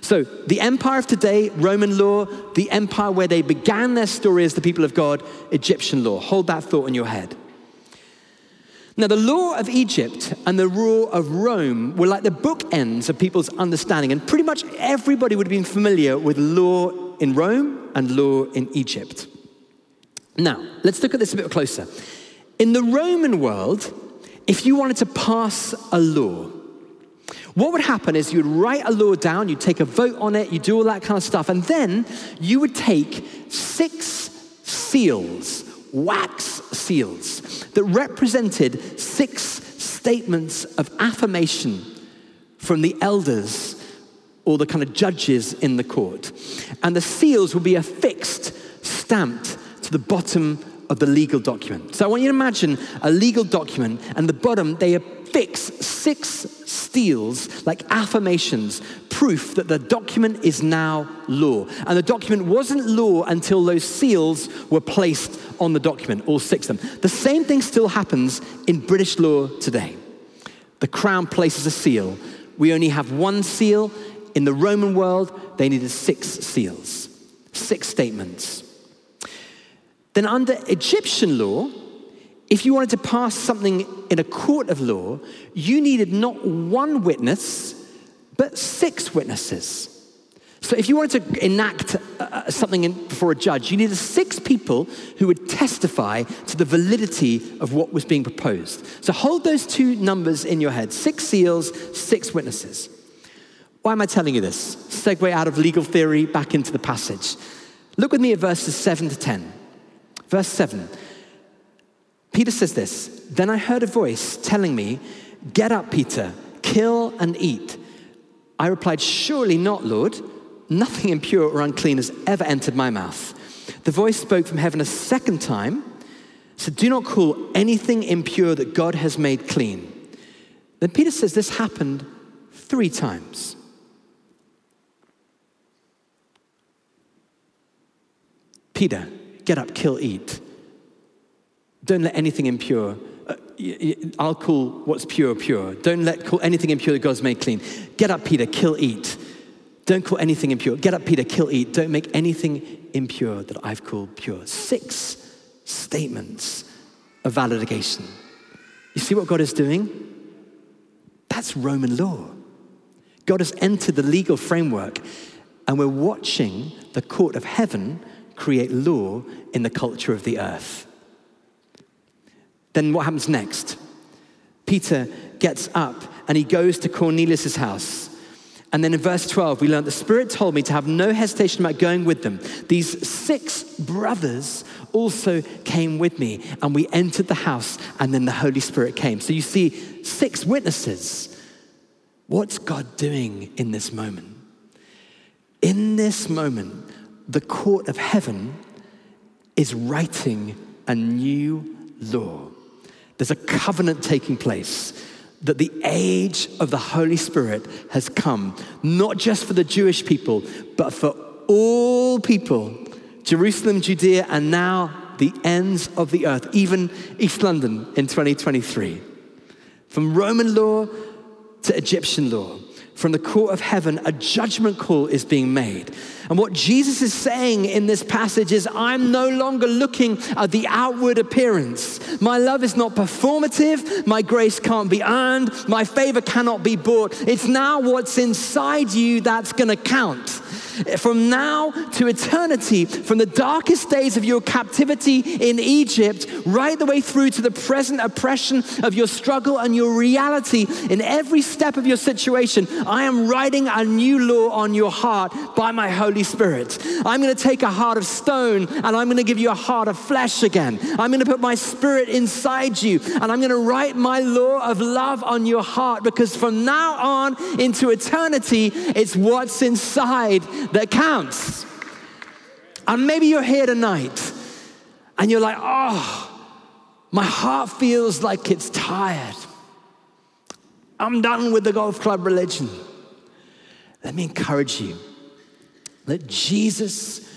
So, 0.00 0.22
the 0.22 0.60
empire 0.60 0.98
of 0.98 1.06
today, 1.06 1.48
Roman 1.50 1.96
law, 1.96 2.26
the 2.54 2.70
empire 2.70 3.10
where 3.10 3.26
they 3.26 3.42
began 3.42 3.94
their 3.94 4.06
story 4.06 4.44
as 4.44 4.54
the 4.54 4.60
people 4.60 4.84
of 4.84 4.92
God, 4.92 5.22
Egyptian 5.50 6.04
law. 6.04 6.20
Hold 6.20 6.48
that 6.48 6.64
thought 6.64 6.88
in 6.88 6.94
your 6.94 7.06
head. 7.06 7.34
Now, 8.96 9.08
the 9.08 9.16
law 9.16 9.58
of 9.58 9.68
Egypt 9.68 10.34
and 10.46 10.58
the 10.58 10.68
law 10.68 11.06
of 11.06 11.30
Rome 11.30 11.96
were 11.96 12.06
like 12.06 12.22
the 12.22 12.30
bookends 12.30 13.08
of 13.08 13.18
people's 13.18 13.48
understanding, 13.56 14.12
and 14.12 14.24
pretty 14.26 14.44
much 14.44 14.62
everybody 14.78 15.36
would 15.36 15.46
have 15.46 15.50
been 15.50 15.64
familiar 15.64 16.16
with 16.18 16.38
law 16.38 17.16
in 17.16 17.34
Rome 17.34 17.90
and 17.94 18.10
law 18.10 18.44
in 18.52 18.68
Egypt. 18.72 19.26
Now, 20.36 20.64
let's 20.82 21.02
look 21.02 21.14
at 21.14 21.20
this 21.20 21.32
a 21.32 21.36
bit 21.36 21.50
closer. 21.50 21.86
In 22.58 22.72
the 22.72 22.82
Roman 22.82 23.40
world, 23.40 23.92
if 24.46 24.66
you 24.66 24.76
wanted 24.76 24.98
to 24.98 25.06
pass 25.06 25.74
a 25.92 25.98
law, 25.98 26.50
what 27.54 27.72
would 27.72 27.82
happen 27.82 28.16
is 28.16 28.32
you'd 28.32 28.46
write 28.46 28.84
a 28.84 28.90
law 28.90 29.14
down, 29.14 29.48
you'd 29.48 29.60
take 29.60 29.80
a 29.80 29.84
vote 29.84 30.16
on 30.18 30.34
it, 30.34 30.52
you 30.52 30.58
do 30.58 30.76
all 30.76 30.84
that 30.84 31.02
kind 31.02 31.16
of 31.16 31.22
stuff, 31.22 31.48
and 31.48 31.62
then 31.64 32.04
you 32.40 32.60
would 32.60 32.74
take 32.74 33.24
six 33.48 34.30
seals, 34.64 35.64
wax 35.92 36.44
seals, 36.44 37.64
that 37.70 37.84
represented 37.84 38.98
six 38.98 39.42
statements 39.42 40.64
of 40.64 40.90
affirmation 40.98 41.84
from 42.58 42.82
the 42.82 42.96
elders 43.00 43.80
or 44.44 44.58
the 44.58 44.66
kind 44.66 44.82
of 44.82 44.92
judges 44.92 45.52
in 45.54 45.76
the 45.76 45.84
court. 45.84 46.32
And 46.82 46.94
the 46.94 47.00
seals 47.00 47.54
would 47.54 47.64
be 47.64 47.76
affixed, 47.76 48.52
stamped 48.84 49.56
to 49.82 49.90
the 49.92 49.98
bottom 49.98 50.58
of 50.90 50.98
the 50.98 51.06
legal 51.06 51.40
document. 51.40 51.94
So 51.94 52.04
I 52.04 52.08
want 52.08 52.22
you 52.22 52.28
to 52.28 52.34
imagine 52.34 52.78
a 53.02 53.10
legal 53.10 53.44
document, 53.44 54.00
and 54.16 54.28
the 54.28 54.32
bottom, 54.32 54.76
they 54.76 54.94
affix 54.94 55.60
six 55.60 56.28
steels, 56.66 57.66
like 57.66 57.82
affirmations, 57.90 58.82
proof 59.10 59.54
that 59.54 59.68
the 59.68 59.78
document 59.78 60.44
is 60.44 60.62
now 60.62 61.08
law. 61.28 61.66
And 61.86 61.96
the 61.96 62.02
document 62.02 62.46
wasn't 62.46 62.86
law 62.86 63.22
until 63.24 63.64
those 63.64 63.84
seals 63.84 64.48
were 64.70 64.80
placed 64.80 65.40
on 65.60 65.72
the 65.72 65.80
document, 65.80 66.26
all 66.26 66.38
six 66.38 66.68
of 66.68 66.80
them. 66.80 66.98
The 67.00 67.08
same 67.08 67.44
thing 67.44 67.62
still 67.62 67.88
happens 67.88 68.40
in 68.66 68.80
British 68.80 69.18
law 69.18 69.48
today. 69.58 69.96
The 70.80 70.88
crown 70.88 71.26
places 71.26 71.66
a 71.66 71.70
seal. 71.70 72.18
We 72.58 72.72
only 72.72 72.88
have 72.88 73.12
one 73.12 73.42
seal. 73.42 73.90
In 74.34 74.44
the 74.44 74.52
Roman 74.52 74.94
world, 74.94 75.32
they 75.58 75.68
needed 75.68 75.90
six 75.90 76.28
seals, 76.28 77.08
six 77.52 77.88
statements. 77.88 78.63
Then, 80.14 80.26
under 80.26 80.56
Egyptian 80.68 81.38
law, 81.38 81.68
if 82.48 82.64
you 82.64 82.72
wanted 82.72 82.90
to 82.90 82.98
pass 82.98 83.34
something 83.34 83.86
in 84.10 84.18
a 84.18 84.24
court 84.24 84.70
of 84.70 84.80
law, 84.80 85.18
you 85.54 85.80
needed 85.80 86.12
not 86.12 86.46
one 86.46 87.02
witness, 87.02 87.74
but 88.36 88.56
six 88.56 89.14
witnesses. 89.14 89.90
So, 90.60 90.76
if 90.76 90.88
you 90.88 90.96
wanted 90.96 91.34
to 91.34 91.44
enact 91.44 91.96
uh, 92.20 92.48
something 92.48 92.84
in, 92.84 92.92
before 93.08 93.32
a 93.32 93.34
judge, 93.34 93.72
you 93.72 93.76
needed 93.76 93.96
six 93.96 94.38
people 94.38 94.84
who 95.18 95.26
would 95.26 95.48
testify 95.48 96.22
to 96.22 96.56
the 96.56 96.64
validity 96.64 97.58
of 97.60 97.72
what 97.72 97.92
was 97.92 98.04
being 98.04 98.22
proposed. 98.22 98.86
So, 99.04 99.12
hold 99.12 99.42
those 99.42 99.66
two 99.66 99.96
numbers 99.96 100.44
in 100.44 100.60
your 100.60 100.70
head 100.70 100.92
six 100.92 101.24
seals, 101.24 101.98
six 101.98 102.32
witnesses. 102.32 102.88
Why 103.82 103.92
am 103.92 104.00
I 104.00 104.06
telling 104.06 104.34
you 104.34 104.40
this? 104.40 104.76
Segue 104.76 105.30
out 105.30 105.48
of 105.48 105.58
legal 105.58 105.82
theory 105.82 106.24
back 106.24 106.54
into 106.54 106.72
the 106.72 106.78
passage. 106.78 107.36
Look 107.98 108.12
with 108.12 108.20
me 108.20 108.32
at 108.32 108.38
verses 108.38 108.74
7 108.74 109.10
to 109.10 109.16
10. 109.16 109.52
Verse 110.28 110.48
7 110.48 110.88
Peter 112.34 112.50
says 112.50 112.74
this 112.74 113.06
Then 113.30 113.48
I 113.48 113.56
heard 113.56 113.82
a 113.82 113.86
voice 113.86 114.36
telling 114.36 114.74
me, 114.74 115.00
Get 115.54 115.72
up, 115.72 115.90
Peter, 115.90 116.34
kill 116.62 117.14
and 117.18 117.36
eat. 117.38 117.78
I 118.58 118.66
replied, 118.66 119.00
Surely 119.00 119.56
not, 119.56 119.84
Lord. 119.84 120.18
Nothing 120.68 121.10
impure 121.10 121.48
or 121.48 121.60
unclean 121.60 121.98
has 121.98 122.10
ever 122.26 122.42
entered 122.44 122.74
my 122.74 122.90
mouth. 122.90 123.32
The 123.84 123.90
voice 123.90 124.16
spoke 124.16 124.46
from 124.46 124.58
heaven 124.58 124.80
a 124.80 124.84
second 124.84 125.40
time, 125.42 125.84
said, 126.56 126.76
Do 126.76 126.88
not 126.88 127.04
call 127.04 127.36
anything 127.54 128.02
impure 128.02 128.54
that 128.54 128.74
God 128.74 128.94
has 128.94 129.18
made 129.18 129.48
clean. 129.48 129.90
Then 130.80 130.90
Peter 130.90 131.10
says 131.10 131.34
this 131.34 131.58
happened 131.58 132.04
three 132.52 132.90
times. 132.90 133.56
Peter, 138.72 139.08
get 139.44 139.58
up, 139.58 139.74
kill, 139.74 139.98
eat. 139.98 140.40
Don't 141.84 142.02
let 142.02 142.16
anything 142.16 142.46
impure. 142.46 142.96
Uh, 143.26 143.34
I'll 144.18 144.34
call 144.34 144.70
what's 144.84 145.04
pure 145.04 145.34
pure. 145.34 145.74
Don't 145.74 146.04
let 146.04 146.24
call 146.24 146.40
anything 146.40 146.70
impure 146.70 146.94
that 146.94 147.00
God's 147.00 147.22
made 147.22 147.40
clean. 147.40 147.60
Get 147.96 148.10
up, 148.10 148.24
Peter, 148.24 148.46
kill, 148.46 148.76
eat. 148.78 149.16
Don't 149.86 150.04
call 150.04 150.18
anything 150.18 150.50
impure. 150.50 150.76
Get 150.76 150.94
up, 150.94 151.04
Peter, 151.04 151.24
kill, 151.24 151.50
eat. 151.50 151.74
Don't 151.74 151.90
make 151.90 152.08
anything 152.14 152.88
impure 152.94 153.42
that 153.42 153.58
I've 153.62 153.84
called 153.84 154.16
pure. 154.16 154.46
Six 154.46 155.18
statements 155.64 156.64
of 157.24 157.34
validation. 157.34 158.06
You 158.94 159.00
see 159.00 159.14
what 159.14 159.26
God 159.26 159.40
is 159.40 159.52
doing? 159.52 159.90
That's 161.28 161.56
Roman 161.56 161.96
law. 161.96 162.30
God 163.26 163.40
has 163.40 163.52
entered 163.58 163.96
the 163.96 164.02
legal 164.02 164.36
framework, 164.36 164.98
and 165.66 165.78
we're 165.78 165.88
watching 165.88 166.72
the 166.92 167.02
court 167.02 167.36
of 167.36 167.44
heaven 167.44 168.04
create 168.36 168.70
law 168.70 169.22
in 169.52 169.62
the 169.62 169.70
culture 169.70 170.12
of 170.12 170.24
the 170.24 170.38
earth. 170.38 170.86
Then 172.72 172.92
what 172.92 173.04
happens 173.04 173.28
next? 173.28 173.78
Peter 174.66 175.06
gets 175.38 175.68
up 175.74 176.02
and 176.28 176.36
he 176.36 176.44
goes 176.44 176.78
to 176.80 176.88
Cornelius' 176.88 177.56
house. 177.56 178.10
And 178.72 178.82
then 178.82 178.92
in 178.92 178.98
verse 178.98 179.28
12, 179.28 179.60
we 179.60 179.68
learn 179.68 179.84
the 179.84 179.92
Spirit 179.92 180.30
told 180.30 180.52
me 180.52 180.62
to 180.62 180.72
have 180.72 180.88
no 180.88 181.12
hesitation 181.12 181.64
about 181.64 181.78
going 181.78 182.04
with 182.04 182.24
them. 182.24 182.40
These 182.66 183.08
six 183.08 183.62
brothers 183.62 184.64
also 184.92 185.42
came 185.64 186.00
with 186.00 186.18
me, 186.18 186.44
and 186.60 186.74
we 186.74 186.88
entered 186.88 187.28
the 187.28 187.34
house, 187.34 187.78
and 188.00 188.12
then 188.12 188.24
the 188.24 188.32
Holy 188.32 188.58
Spirit 188.58 188.96
came. 188.96 189.20
So 189.20 189.32
you 189.32 189.42
see, 189.42 190.02
six 190.02 190.44
witnesses. 190.44 191.40
What's 192.26 192.58
God 192.58 192.96
doing 192.96 193.52
in 193.56 193.70
this 193.70 193.92
moment? 193.92 194.36
In 195.62 195.94
this 195.94 196.28
moment, 196.28 196.83
the 197.28 197.40
court 197.40 197.88
of 197.88 197.96
heaven 197.96 198.54
is 199.56 199.74
writing 199.74 200.56
a 200.86 200.94
new 200.94 201.76
law. 202.00 202.48
There's 203.16 203.30
a 203.30 203.36
covenant 203.36 204.02
taking 204.02 204.36
place 204.36 204.92
that 205.42 205.58
the 205.58 205.70
age 205.84 206.48
of 206.58 206.70
the 206.70 206.78
Holy 206.78 207.16
Spirit 207.16 207.66
has 207.90 208.08
come, 208.08 208.56
not 208.82 209.18
just 209.18 209.44
for 209.44 209.52
the 209.52 209.64
Jewish 209.64 210.04
people, 210.04 210.42
but 210.76 210.92
for 210.92 211.14
all 211.46 212.18
people, 212.18 212.76
Jerusalem, 213.22 213.80
Judea, 213.80 214.26
and 214.28 214.50
now 214.50 215.14
the 215.18 215.32
ends 215.44 215.88
of 215.96 216.10
the 216.10 216.26
earth, 216.26 216.48
even 216.52 216.90
East 217.18 217.42
London 217.42 217.86
in 217.96 218.06
2023. 218.06 219.00
From 219.88 220.14
Roman 220.14 220.54
law 220.54 220.86
to 221.62 221.76
Egyptian 221.76 222.30
law, 222.30 222.58
from 222.94 223.12
the 223.12 223.18
court 223.18 223.52
of 223.52 223.60
heaven, 223.60 224.00
a 224.04 224.12
judgment 224.12 224.78
call 224.78 225.06
is 225.06 225.24
being 225.24 225.52
made. 225.52 225.90
And 226.30 226.38
what 226.38 226.52
Jesus 226.52 227.02
is 227.02 227.12
saying 227.12 227.64
in 227.64 227.86
this 227.86 228.02
passage 228.02 228.52
is, 228.52 228.68
I'm 228.72 229.10
no 229.10 229.28
longer 229.28 229.66
looking 229.66 230.18
at 230.36 230.52
the 230.52 230.66
outward 230.68 231.18
appearance. 231.18 232.20
My 232.20 232.38
love 232.38 232.62
is 232.62 232.76
not 232.76 232.94
performative. 232.94 234.06
My 234.06 234.22
grace 234.22 234.60
can't 234.60 234.88
be 234.88 235.02
earned. 235.02 235.50
My 235.68 235.84
favor 235.84 236.20
cannot 236.20 236.62
be 236.62 236.76
bought. 236.76 237.20
It's 237.28 237.46
now 237.46 237.80
what's 237.80 238.16
inside 238.16 238.92
you 238.92 239.20
that's 239.20 239.52
going 239.52 239.68
to 239.68 239.76
count. 239.76 240.40
From 240.98 241.28
now 241.30 241.70
to 241.70 242.06
eternity, 242.08 242.84
from 242.84 243.18
the 243.18 243.26
darkest 243.26 243.90
days 243.90 244.16
of 244.16 244.24
your 244.24 244.40
captivity 244.40 245.20
in 245.20 245.58
Egypt, 245.58 246.26
right 246.46 246.78
the 246.78 246.86
way 246.86 247.00
through 247.00 247.30
to 247.30 247.42
the 247.42 247.50
present 247.50 248.00
oppression 248.00 248.62
of 248.82 248.94
your 248.94 249.06
struggle 249.06 249.58
and 249.58 249.74
your 249.74 249.96
reality 249.96 250.66
in 250.90 251.00
every 251.00 251.42
step 251.42 251.76
of 251.76 251.86
your 251.86 251.96
situation, 251.96 252.66
I 252.86 253.04
am 253.04 253.28
writing 253.28 253.68
a 253.68 253.84
new 253.84 254.18
law 254.18 254.50
on 254.50 254.74
your 254.74 254.90
heart 254.90 255.32
by 255.56 255.70
my 255.72 255.90
Holy 255.90 256.22
Spirit. 256.22 256.78
I'm 257.04 257.22
going 257.22 257.34
to 257.34 257.42
take 257.42 257.62
a 257.62 257.70
heart 257.70 257.98
of 257.98 258.06
stone 258.06 258.68
and 258.68 258.96
I'm 258.96 259.06
going 259.06 259.16
to 259.16 259.24
give 259.24 259.38
you 259.38 259.50
a 259.50 259.54
heart 259.54 259.88
of 259.88 259.98
flesh 259.98 260.42
again. 260.42 260.78
I'm 260.98 261.10
going 261.10 261.24
to 261.24 261.30
put 261.30 261.40
my 261.40 261.54
spirit 261.54 262.08
inside 262.08 262.80
you 262.82 263.00
and 263.04 263.24
I'm 263.24 263.40
going 263.40 263.50
to 263.50 263.56
write 263.56 263.96
my 263.96 264.20
law 264.20 264.68
of 264.70 264.80
love 264.80 265.22
on 265.22 265.46
your 265.46 265.62
heart 265.62 266.02
because 266.02 266.36
from 266.36 266.64
now 266.64 266.94
on 266.94 267.60
into 267.60 267.90
eternity, 267.90 268.66
it's 268.74 269.16
what's 269.16 269.62
inside 269.62 270.42
that 270.72 270.90
counts. 270.90 271.66
And 272.86 273.06
maybe 273.06 273.26
you're 273.26 273.42
here 273.42 273.66
tonight 273.66 274.32
and 275.18 275.30
you're 275.30 275.40
like, 275.40 275.56
oh, 275.58 276.30
my 277.10 277.24
heart 277.24 277.70
feels 277.70 278.22
like 278.22 278.50
it's 278.50 278.70
tired. 278.70 279.36
I'm 280.98 281.22
done 281.22 281.52
with 281.52 281.64
the 281.64 281.72
golf 281.72 282.00
club 282.00 282.26
religion. 282.26 282.68
Let 284.02 284.14
me 284.14 284.24
encourage 284.24 284.80
you 284.80 284.96
that 286.06 286.26
Jesus 286.26 287.28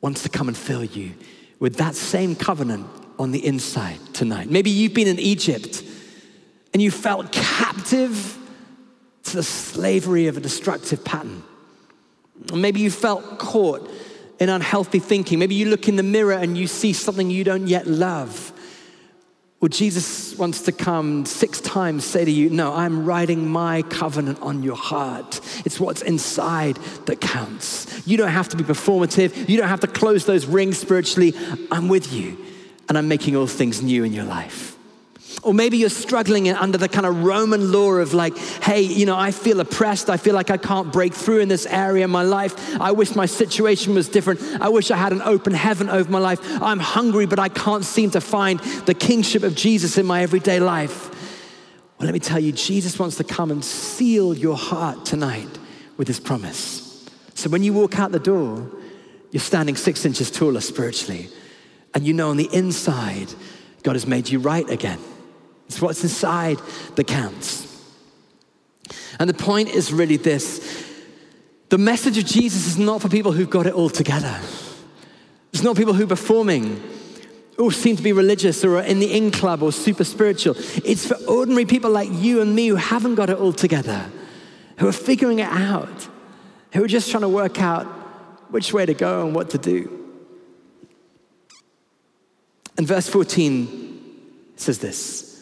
wants 0.00 0.22
to 0.24 0.28
come 0.28 0.48
and 0.48 0.56
fill 0.56 0.84
you 0.84 1.14
with 1.58 1.76
that 1.76 1.94
same 1.94 2.36
covenant 2.36 2.86
on 3.18 3.32
the 3.32 3.44
inside 3.46 3.98
tonight. 4.12 4.50
Maybe 4.50 4.70
you've 4.70 4.92
been 4.92 5.08
in 5.08 5.18
Egypt 5.18 5.82
and 6.74 6.82
you 6.82 6.90
felt 6.90 7.32
captive 7.32 8.38
to 9.24 9.36
the 9.36 9.42
slavery 9.42 10.26
of 10.26 10.36
a 10.36 10.40
destructive 10.40 11.04
pattern. 11.04 11.42
Maybe 12.52 12.80
you 12.80 12.90
felt 12.90 13.38
caught 13.38 13.90
in 14.38 14.48
unhealthy 14.48 14.98
thinking. 14.98 15.38
Maybe 15.38 15.54
you 15.54 15.68
look 15.68 15.88
in 15.88 15.96
the 15.96 16.02
mirror 16.02 16.34
and 16.34 16.56
you 16.56 16.66
see 16.66 16.92
something 16.92 17.30
you 17.30 17.44
don't 17.44 17.66
yet 17.66 17.86
love. 17.86 18.52
Well, 19.60 19.70
Jesus 19.70 20.36
wants 20.36 20.62
to 20.62 20.72
come 20.72 21.24
six 21.24 21.62
times, 21.62 22.04
say 22.04 22.26
to 22.26 22.30
you, 22.30 22.50
No, 22.50 22.74
I'm 22.74 23.06
writing 23.06 23.48
my 23.48 23.82
covenant 23.82 24.40
on 24.42 24.62
your 24.62 24.76
heart. 24.76 25.40
It's 25.64 25.80
what's 25.80 26.02
inside 26.02 26.76
that 27.06 27.22
counts. 27.22 28.06
You 28.06 28.18
don't 28.18 28.28
have 28.28 28.50
to 28.50 28.56
be 28.56 28.64
performative, 28.64 29.48
you 29.48 29.56
don't 29.56 29.68
have 29.68 29.80
to 29.80 29.86
close 29.86 30.26
those 30.26 30.44
rings 30.44 30.78
spiritually. 30.78 31.34
I'm 31.70 31.88
with 31.88 32.12
you, 32.12 32.36
and 32.88 32.98
I'm 32.98 33.08
making 33.08 33.34
all 33.34 33.46
things 33.46 33.80
new 33.82 34.04
in 34.04 34.12
your 34.12 34.24
life. 34.24 34.75
Or 35.42 35.54
maybe 35.54 35.76
you're 35.76 35.90
struggling 35.90 36.48
under 36.48 36.76
the 36.76 36.88
kind 36.88 37.06
of 37.06 37.22
Roman 37.22 37.70
law 37.70 37.92
of 37.92 38.14
like, 38.14 38.36
hey, 38.36 38.80
you 38.80 39.06
know, 39.06 39.16
I 39.16 39.30
feel 39.30 39.60
oppressed. 39.60 40.10
I 40.10 40.16
feel 40.16 40.34
like 40.34 40.50
I 40.50 40.56
can't 40.56 40.92
break 40.92 41.14
through 41.14 41.40
in 41.40 41.48
this 41.48 41.66
area 41.66 42.04
of 42.04 42.10
my 42.10 42.22
life. 42.22 42.80
I 42.80 42.90
wish 42.92 43.14
my 43.14 43.26
situation 43.26 43.94
was 43.94 44.08
different. 44.08 44.40
I 44.60 44.68
wish 44.68 44.90
I 44.90 44.96
had 44.96 45.12
an 45.12 45.22
open 45.22 45.54
heaven 45.54 45.88
over 45.88 46.10
my 46.10 46.18
life. 46.18 46.40
I'm 46.60 46.80
hungry, 46.80 47.26
but 47.26 47.38
I 47.38 47.48
can't 47.48 47.84
seem 47.84 48.10
to 48.12 48.20
find 48.20 48.58
the 48.86 48.94
kingship 48.94 49.44
of 49.44 49.54
Jesus 49.54 49.98
in 49.98 50.06
my 50.06 50.22
everyday 50.22 50.58
life. 50.58 51.10
Well, 51.98 52.06
let 52.06 52.12
me 52.12 52.20
tell 52.20 52.40
you, 52.40 52.52
Jesus 52.52 52.98
wants 52.98 53.16
to 53.16 53.24
come 53.24 53.50
and 53.50 53.64
seal 53.64 54.34
your 54.34 54.56
heart 54.56 55.04
tonight 55.04 55.58
with 55.96 56.08
his 56.08 56.18
promise. 56.18 57.08
So 57.34 57.48
when 57.50 57.62
you 57.62 57.72
walk 57.72 57.98
out 57.98 58.12
the 58.12 58.18
door, 58.18 58.68
you're 59.30 59.40
standing 59.40 59.76
six 59.76 60.04
inches 60.04 60.30
taller 60.30 60.60
spiritually. 60.60 61.28
And 61.94 62.06
you 62.06 62.12
know 62.12 62.30
on 62.30 62.36
the 62.36 62.52
inside, 62.52 63.32
God 63.82 63.94
has 63.94 64.06
made 64.06 64.28
you 64.28 64.38
right 64.40 64.68
again. 64.68 64.98
It's 65.66 65.80
what's 65.80 66.02
inside 66.02 66.58
that 66.94 67.06
counts. 67.06 67.66
And 69.18 69.28
the 69.28 69.34
point 69.34 69.68
is 69.68 69.92
really 69.92 70.16
this 70.16 70.84
the 71.68 71.78
message 71.78 72.16
of 72.16 72.24
Jesus 72.24 72.66
is 72.66 72.78
not 72.78 73.02
for 73.02 73.08
people 73.08 73.32
who've 73.32 73.50
got 73.50 73.66
it 73.66 73.74
all 73.74 73.90
together. 73.90 74.38
It's 75.52 75.64
not 75.64 75.76
people 75.76 75.94
who 75.94 76.04
are 76.04 76.08
performing 76.08 76.80
or 77.58 77.72
seem 77.72 77.96
to 77.96 78.02
be 78.02 78.12
religious 78.12 78.64
or 78.64 78.78
are 78.78 78.82
in 78.82 79.00
the 79.00 79.12
in 79.16 79.30
club 79.30 79.62
or 79.62 79.72
super 79.72 80.04
spiritual. 80.04 80.54
It's 80.84 81.06
for 81.06 81.16
ordinary 81.26 81.64
people 81.64 81.90
like 81.90 82.08
you 82.12 82.40
and 82.40 82.54
me 82.54 82.68
who 82.68 82.76
haven't 82.76 83.14
got 83.14 83.30
it 83.30 83.38
all 83.38 83.52
together, 83.52 84.10
who 84.78 84.86
are 84.86 84.92
figuring 84.92 85.38
it 85.38 85.48
out, 85.48 86.08
who 86.72 86.84
are 86.84 86.88
just 86.88 87.10
trying 87.10 87.22
to 87.22 87.28
work 87.28 87.60
out 87.60 87.86
which 88.50 88.72
way 88.72 88.86
to 88.86 88.94
go 88.94 89.26
and 89.26 89.34
what 89.34 89.50
to 89.50 89.58
do. 89.58 89.92
And 92.76 92.86
verse 92.86 93.08
14 93.08 94.52
says 94.56 94.78
this 94.78 95.35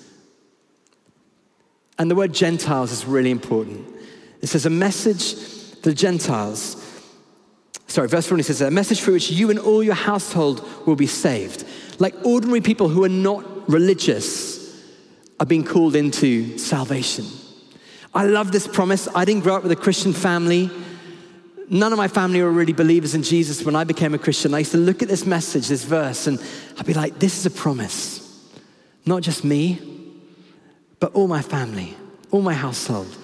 and 1.99 2.11
the 2.11 2.15
word 2.15 2.33
Gentiles 2.33 2.93
is 2.93 3.05
really 3.05 3.31
important. 3.31 3.87
It 4.41 4.49
says, 4.49 4.67
a 4.67 4.71
message 4.71 5.35
to 5.83 5.91
the 5.91 5.95
Gentiles. 5.95 6.81
Sorry, 7.87 8.09
verse 8.09 8.27
40 8.27 8.43
says, 8.43 8.61
a 8.61 8.71
message 8.71 9.01
through 9.01 9.15
which 9.15 9.31
you 9.31 9.51
and 9.51 9.59
all 9.59 9.83
your 9.83 9.95
household 9.95 10.67
will 10.87 10.97
be 10.97 11.07
saved. 11.07 11.65
Like 11.99 12.15
ordinary 12.25 12.61
people 12.61 12.89
who 12.89 13.05
are 13.05 13.09
not 13.09 13.69
religious 13.69 14.83
are 15.39 15.47
being 15.47 15.65
called 15.65 15.97
into 15.97 16.59
salvation. 16.59 17.27
I 18.15 18.25
love 18.25 18.53
this 18.53 18.67
promise. 18.67 19.09
I 19.15 19.25
didn't 19.25 19.43
grow 19.43 19.57
up 19.57 19.63
with 19.63 19.73
a 19.73 19.77
Christian 19.77 20.13
family. 20.13 20.71
None 21.69 21.93
of 21.93 21.97
my 21.97 22.09
family 22.09 22.43
were 22.43 22.51
really 22.51 22.73
believers 22.73 23.15
in 23.15 23.23
Jesus 23.23 23.65
when 23.65 23.75
I 23.75 23.85
became 23.85 24.15
a 24.15 24.19
Christian. 24.19 24.55
I 24.55 24.59
used 24.59 24.73
to 24.73 24.79
look 24.79 25.03
at 25.03 25.09
this 25.09 25.27
message, 25.27 25.69
this 25.69 25.85
verse, 25.85 26.27
and 26.27 26.39
I'd 26.79 26.87
be 26.87 26.95
like, 26.95 27.19
this 27.19 27.39
is 27.39 27.47
a 27.47 27.51
promise. 27.51 28.21
Not 29.07 29.23
just 29.23 29.45
me, 29.45 29.94
but 31.05 31.15
all 31.15 31.29
my 31.29 31.43
family, 31.43 31.95
all 32.31 32.41
my 32.41 32.55
household. 32.55 33.15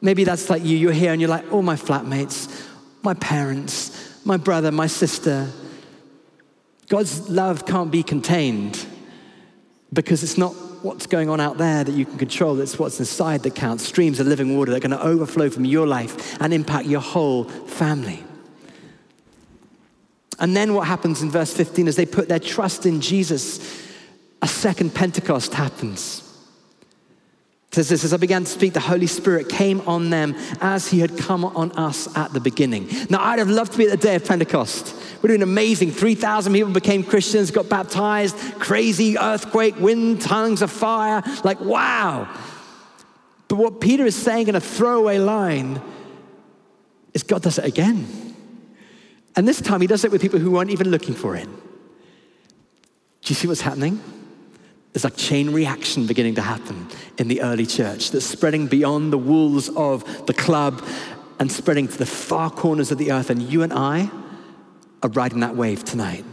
Maybe 0.00 0.22
that's 0.22 0.48
like 0.48 0.64
you. 0.64 0.76
You're 0.76 0.92
here 0.92 1.10
and 1.10 1.20
you're 1.20 1.28
like, 1.28 1.52
all 1.52 1.60
my 1.60 1.74
flatmates, 1.74 2.64
my 3.02 3.14
parents, 3.14 4.24
my 4.24 4.36
brother, 4.36 4.70
my 4.70 4.86
sister. 4.86 5.50
God's 6.88 7.28
love 7.28 7.66
can't 7.66 7.90
be 7.90 8.04
contained 8.04 8.86
because 9.92 10.22
it's 10.22 10.38
not 10.38 10.52
what's 10.84 11.08
going 11.08 11.28
on 11.28 11.40
out 11.40 11.58
there 11.58 11.82
that 11.82 11.90
you 11.90 12.04
can 12.04 12.16
control, 12.16 12.60
it's 12.60 12.78
what's 12.78 13.00
inside 13.00 13.42
that 13.42 13.56
counts. 13.56 13.84
Streams 13.84 14.20
of 14.20 14.28
living 14.28 14.56
water 14.56 14.70
that 14.70 14.76
are 14.76 14.88
going 14.88 14.96
to 14.96 15.04
overflow 15.04 15.50
from 15.50 15.64
your 15.64 15.84
life 15.84 16.40
and 16.40 16.54
impact 16.54 16.86
your 16.86 17.00
whole 17.00 17.42
family. 17.42 18.22
And 20.38 20.56
then 20.56 20.74
what 20.74 20.86
happens 20.86 21.22
in 21.22 21.30
verse 21.32 21.52
15 21.52 21.88
is 21.88 21.96
they 21.96 22.06
put 22.06 22.28
their 22.28 22.38
trust 22.38 22.86
in 22.86 23.00
Jesus, 23.00 23.84
a 24.42 24.46
second 24.46 24.94
Pentecost 24.94 25.54
happens 25.54 26.22
says 27.76 27.90
this, 27.90 28.04
as 28.04 28.14
I 28.14 28.16
began 28.16 28.42
to 28.42 28.50
speak, 28.50 28.72
the 28.72 28.80
Holy 28.80 29.06
Spirit 29.06 29.50
came 29.50 29.82
on 29.82 30.08
them 30.08 30.34
as 30.62 30.88
he 30.88 30.98
had 30.98 31.18
come 31.18 31.44
on 31.44 31.72
us 31.72 32.08
at 32.16 32.32
the 32.32 32.40
beginning. 32.40 32.88
Now, 33.10 33.22
I'd 33.22 33.38
have 33.38 33.50
loved 33.50 33.72
to 33.72 33.78
be 33.78 33.84
at 33.84 33.90
the 33.90 33.98
day 33.98 34.14
of 34.14 34.24
Pentecost. 34.24 34.96
We're 35.20 35.28
doing 35.28 35.42
amazing. 35.42 35.90
3,000 35.90 36.54
people 36.54 36.72
became 36.72 37.04
Christians, 37.04 37.50
got 37.50 37.68
baptized, 37.68 38.34
crazy 38.58 39.18
earthquake, 39.18 39.78
wind, 39.78 40.22
tongues 40.22 40.62
of 40.62 40.70
fire. 40.70 41.22
Like, 41.44 41.60
wow. 41.60 42.34
But 43.48 43.56
what 43.56 43.82
Peter 43.82 44.06
is 44.06 44.16
saying 44.16 44.48
in 44.48 44.54
a 44.54 44.60
throwaway 44.60 45.18
line 45.18 45.82
is 47.12 47.24
God 47.24 47.42
does 47.42 47.58
it 47.58 47.66
again. 47.66 48.06
And 49.36 49.46
this 49.46 49.60
time 49.60 49.82
he 49.82 49.86
does 49.86 50.02
it 50.02 50.10
with 50.10 50.22
people 50.22 50.38
who 50.38 50.50
weren't 50.50 50.70
even 50.70 50.88
looking 50.88 51.14
for 51.14 51.36
it. 51.36 51.44
Do 51.44 51.50
you 53.26 53.34
see 53.34 53.46
what's 53.46 53.60
happening? 53.60 54.00
There's 54.96 55.04
a 55.04 55.10
chain 55.10 55.52
reaction 55.52 56.06
beginning 56.06 56.36
to 56.36 56.40
happen 56.40 56.88
in 57.18 57.28
the 57.28 57.42
early 57.42 57.66
church 57.66 58.12
that's 58.12 58.24
spreading 58.24 58.66
beyond 58.66 59.12
the 59.12 59.18
walls 59.18 59.68
of 59.76 60.24
the 60.24 60.32
club 60.32 60.82
and 61.38 61.52
spreading 61.52 61.86
to 61.86 61.98
the 61.98 62.06
far 62.06 62.48
corners 62.50 62.90
of 62.90 62.96
the 62.96 63.12
earth. 63.12 63.28
And 63.28 63.42
you 63.42 63.62
and 63.62 63.74
I 63.74 64.10
are 65.02 65.10
riding 65.10 65.40
that 65.40 65.54
wave 65.54 65.84
tonight. 65.84 66.24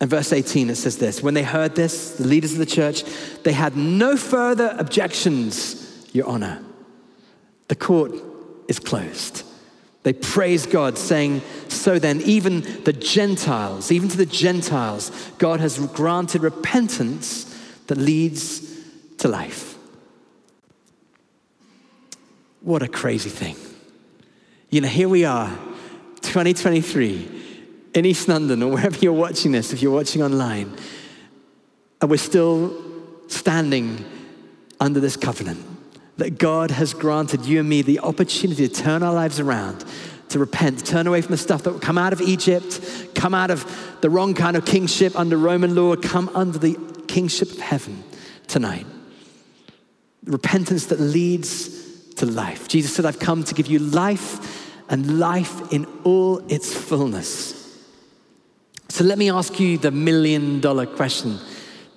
And 0.00 0.08
verse 0.08 0.32
18, 0.32 0.70
it 0.70 0.76
says 0.76 0.96
this 0.96 1.22
When 1.22 1.34
they 1.34 1.42
heard 1.42 1.74
this, 1.74 2.16
the 2.16 2.26
leaders 2.26 2.54
of 2.54 2.58
the 2.58 2.64
church, 2.64 3.04
they 3.42 3.52
had 3.52 3.76
no 3.76 4.16
further 4.16 4.74
objections, 4.78 6.08
Your 6.14 6.26
Honor. 6.26 6.64
The 7.68 7.76
court 7.76 8.12
is 8.66 8.78
closed. 8.78 9.42
They 10.06 10.12
praise 10.12 10.66
God, 10.66 10.98
saying, 10.98 11.42
So 11.66 11.98
then, 11.98 12.20
even 12.20 12.60
the 12.84 12.92
Gentiles, 12.92 13.90
even 13.90 14.08
to 14.08 14.16
the 14.16 14.24
Gentiles, 14.24 15.10
God 15.38 15.58
has 15.58 15.80
granted 15.80 16.42
repentance 16.42 17.52
that 17.88 17.98
leads 17.98 18.62
to 19.16 19.26
life. 19.26 19.76
What 22.60 22.84
a 22.84 22.88
crazy 22.88 23.30
thing. 23.30 23.56
You 24.70 24.82
know, 24.82 24.86
here 24.86 25.08
we 25.08 25.24
are, 25.24 25.50
2023, 26.20 27.58
in 27.94 28.04
East 28.04 28.28
London, 28.28 28.62
or 28.62 28.70
wherever 28.74 28.96
you're 29.00 29.12
watching 29.12 29.50
this, 29.50 29.72
if 29.72 29.82
you're 29.82 29.92
watching 29.92 30.22
online, 30.22 30.72
and 32.00 32.08
we're 32.08 32.16
still 32.16 32.80
standing 33.26 34.04
under 34.78 35.00
this 35.00 35.16
covenant 35.16 35.75
that 36.16 36.38
God 36.38 36.70
has 36.70 36.94
granted 36.94 37.44
you 37.44 37.60
and 37.60 37.68
me 37.68 37.82
the 37.82 38.00
opportunity 38.00 38.68
to 38.68 38.74
turn 38.74 39.02
our 39.02 39.12
lives 39.12 39.38
around, 39.38 39.84
to 40.30 40.38
repent, 40.38 40.84
turn 40.86 41.06
away 41.06 41.20
from 41.20 41.32
the 41.32 41.38
stuff 41.38 41.62
that 41.64 41.80
come 41.82 41.98
out 41.98 42.12
of 42.12 42.20
Egypt, 42.20 42.80
come 43.14 43.34
out 43.34 43.50
of 43.50 43.64
the 44.00 44.10
wrong 44.10 44.34
kind 44.34 44.56
of 44.56 44.64
kingship 44.64 45.18
under 45.18 45.36
Roman 45.36 45.74
law, 45.74 45.94
come 45.96 46.30
under 46.34 46.58
the 46.58 46.78
kingship 47.06 47.50
of 47.50 47.58
heaven 47.58 48.02
tonight. 48.46 48.86
Repentance 50.24 50.86
that 50.86 51.00
leads 51.00 52.14
to 52.14 52.26
life. 52.26 52.66
Jesus 52.66 52.94
said, 52.94 53.04
I've 53.04 53.18
come 53.18 53.44
to 53.44 53.54
give 53.54 53.66
you 53.66 53.78
life 53.78 54.72
and 54.88 55.18
life 55.18 55.72
in 55.72 55.86
all 56.04 56.38
its 56.50 56.74
fullness. 56.74 57.54
So 58.88 59.04
let 59.04 59.18
me 59.18 59.30
ask 59.30 59.60
you 59.60 59.78
the 59.78 59.90
million 59.90 60.60
dollar 60.60 60.86
question 60.86 61.38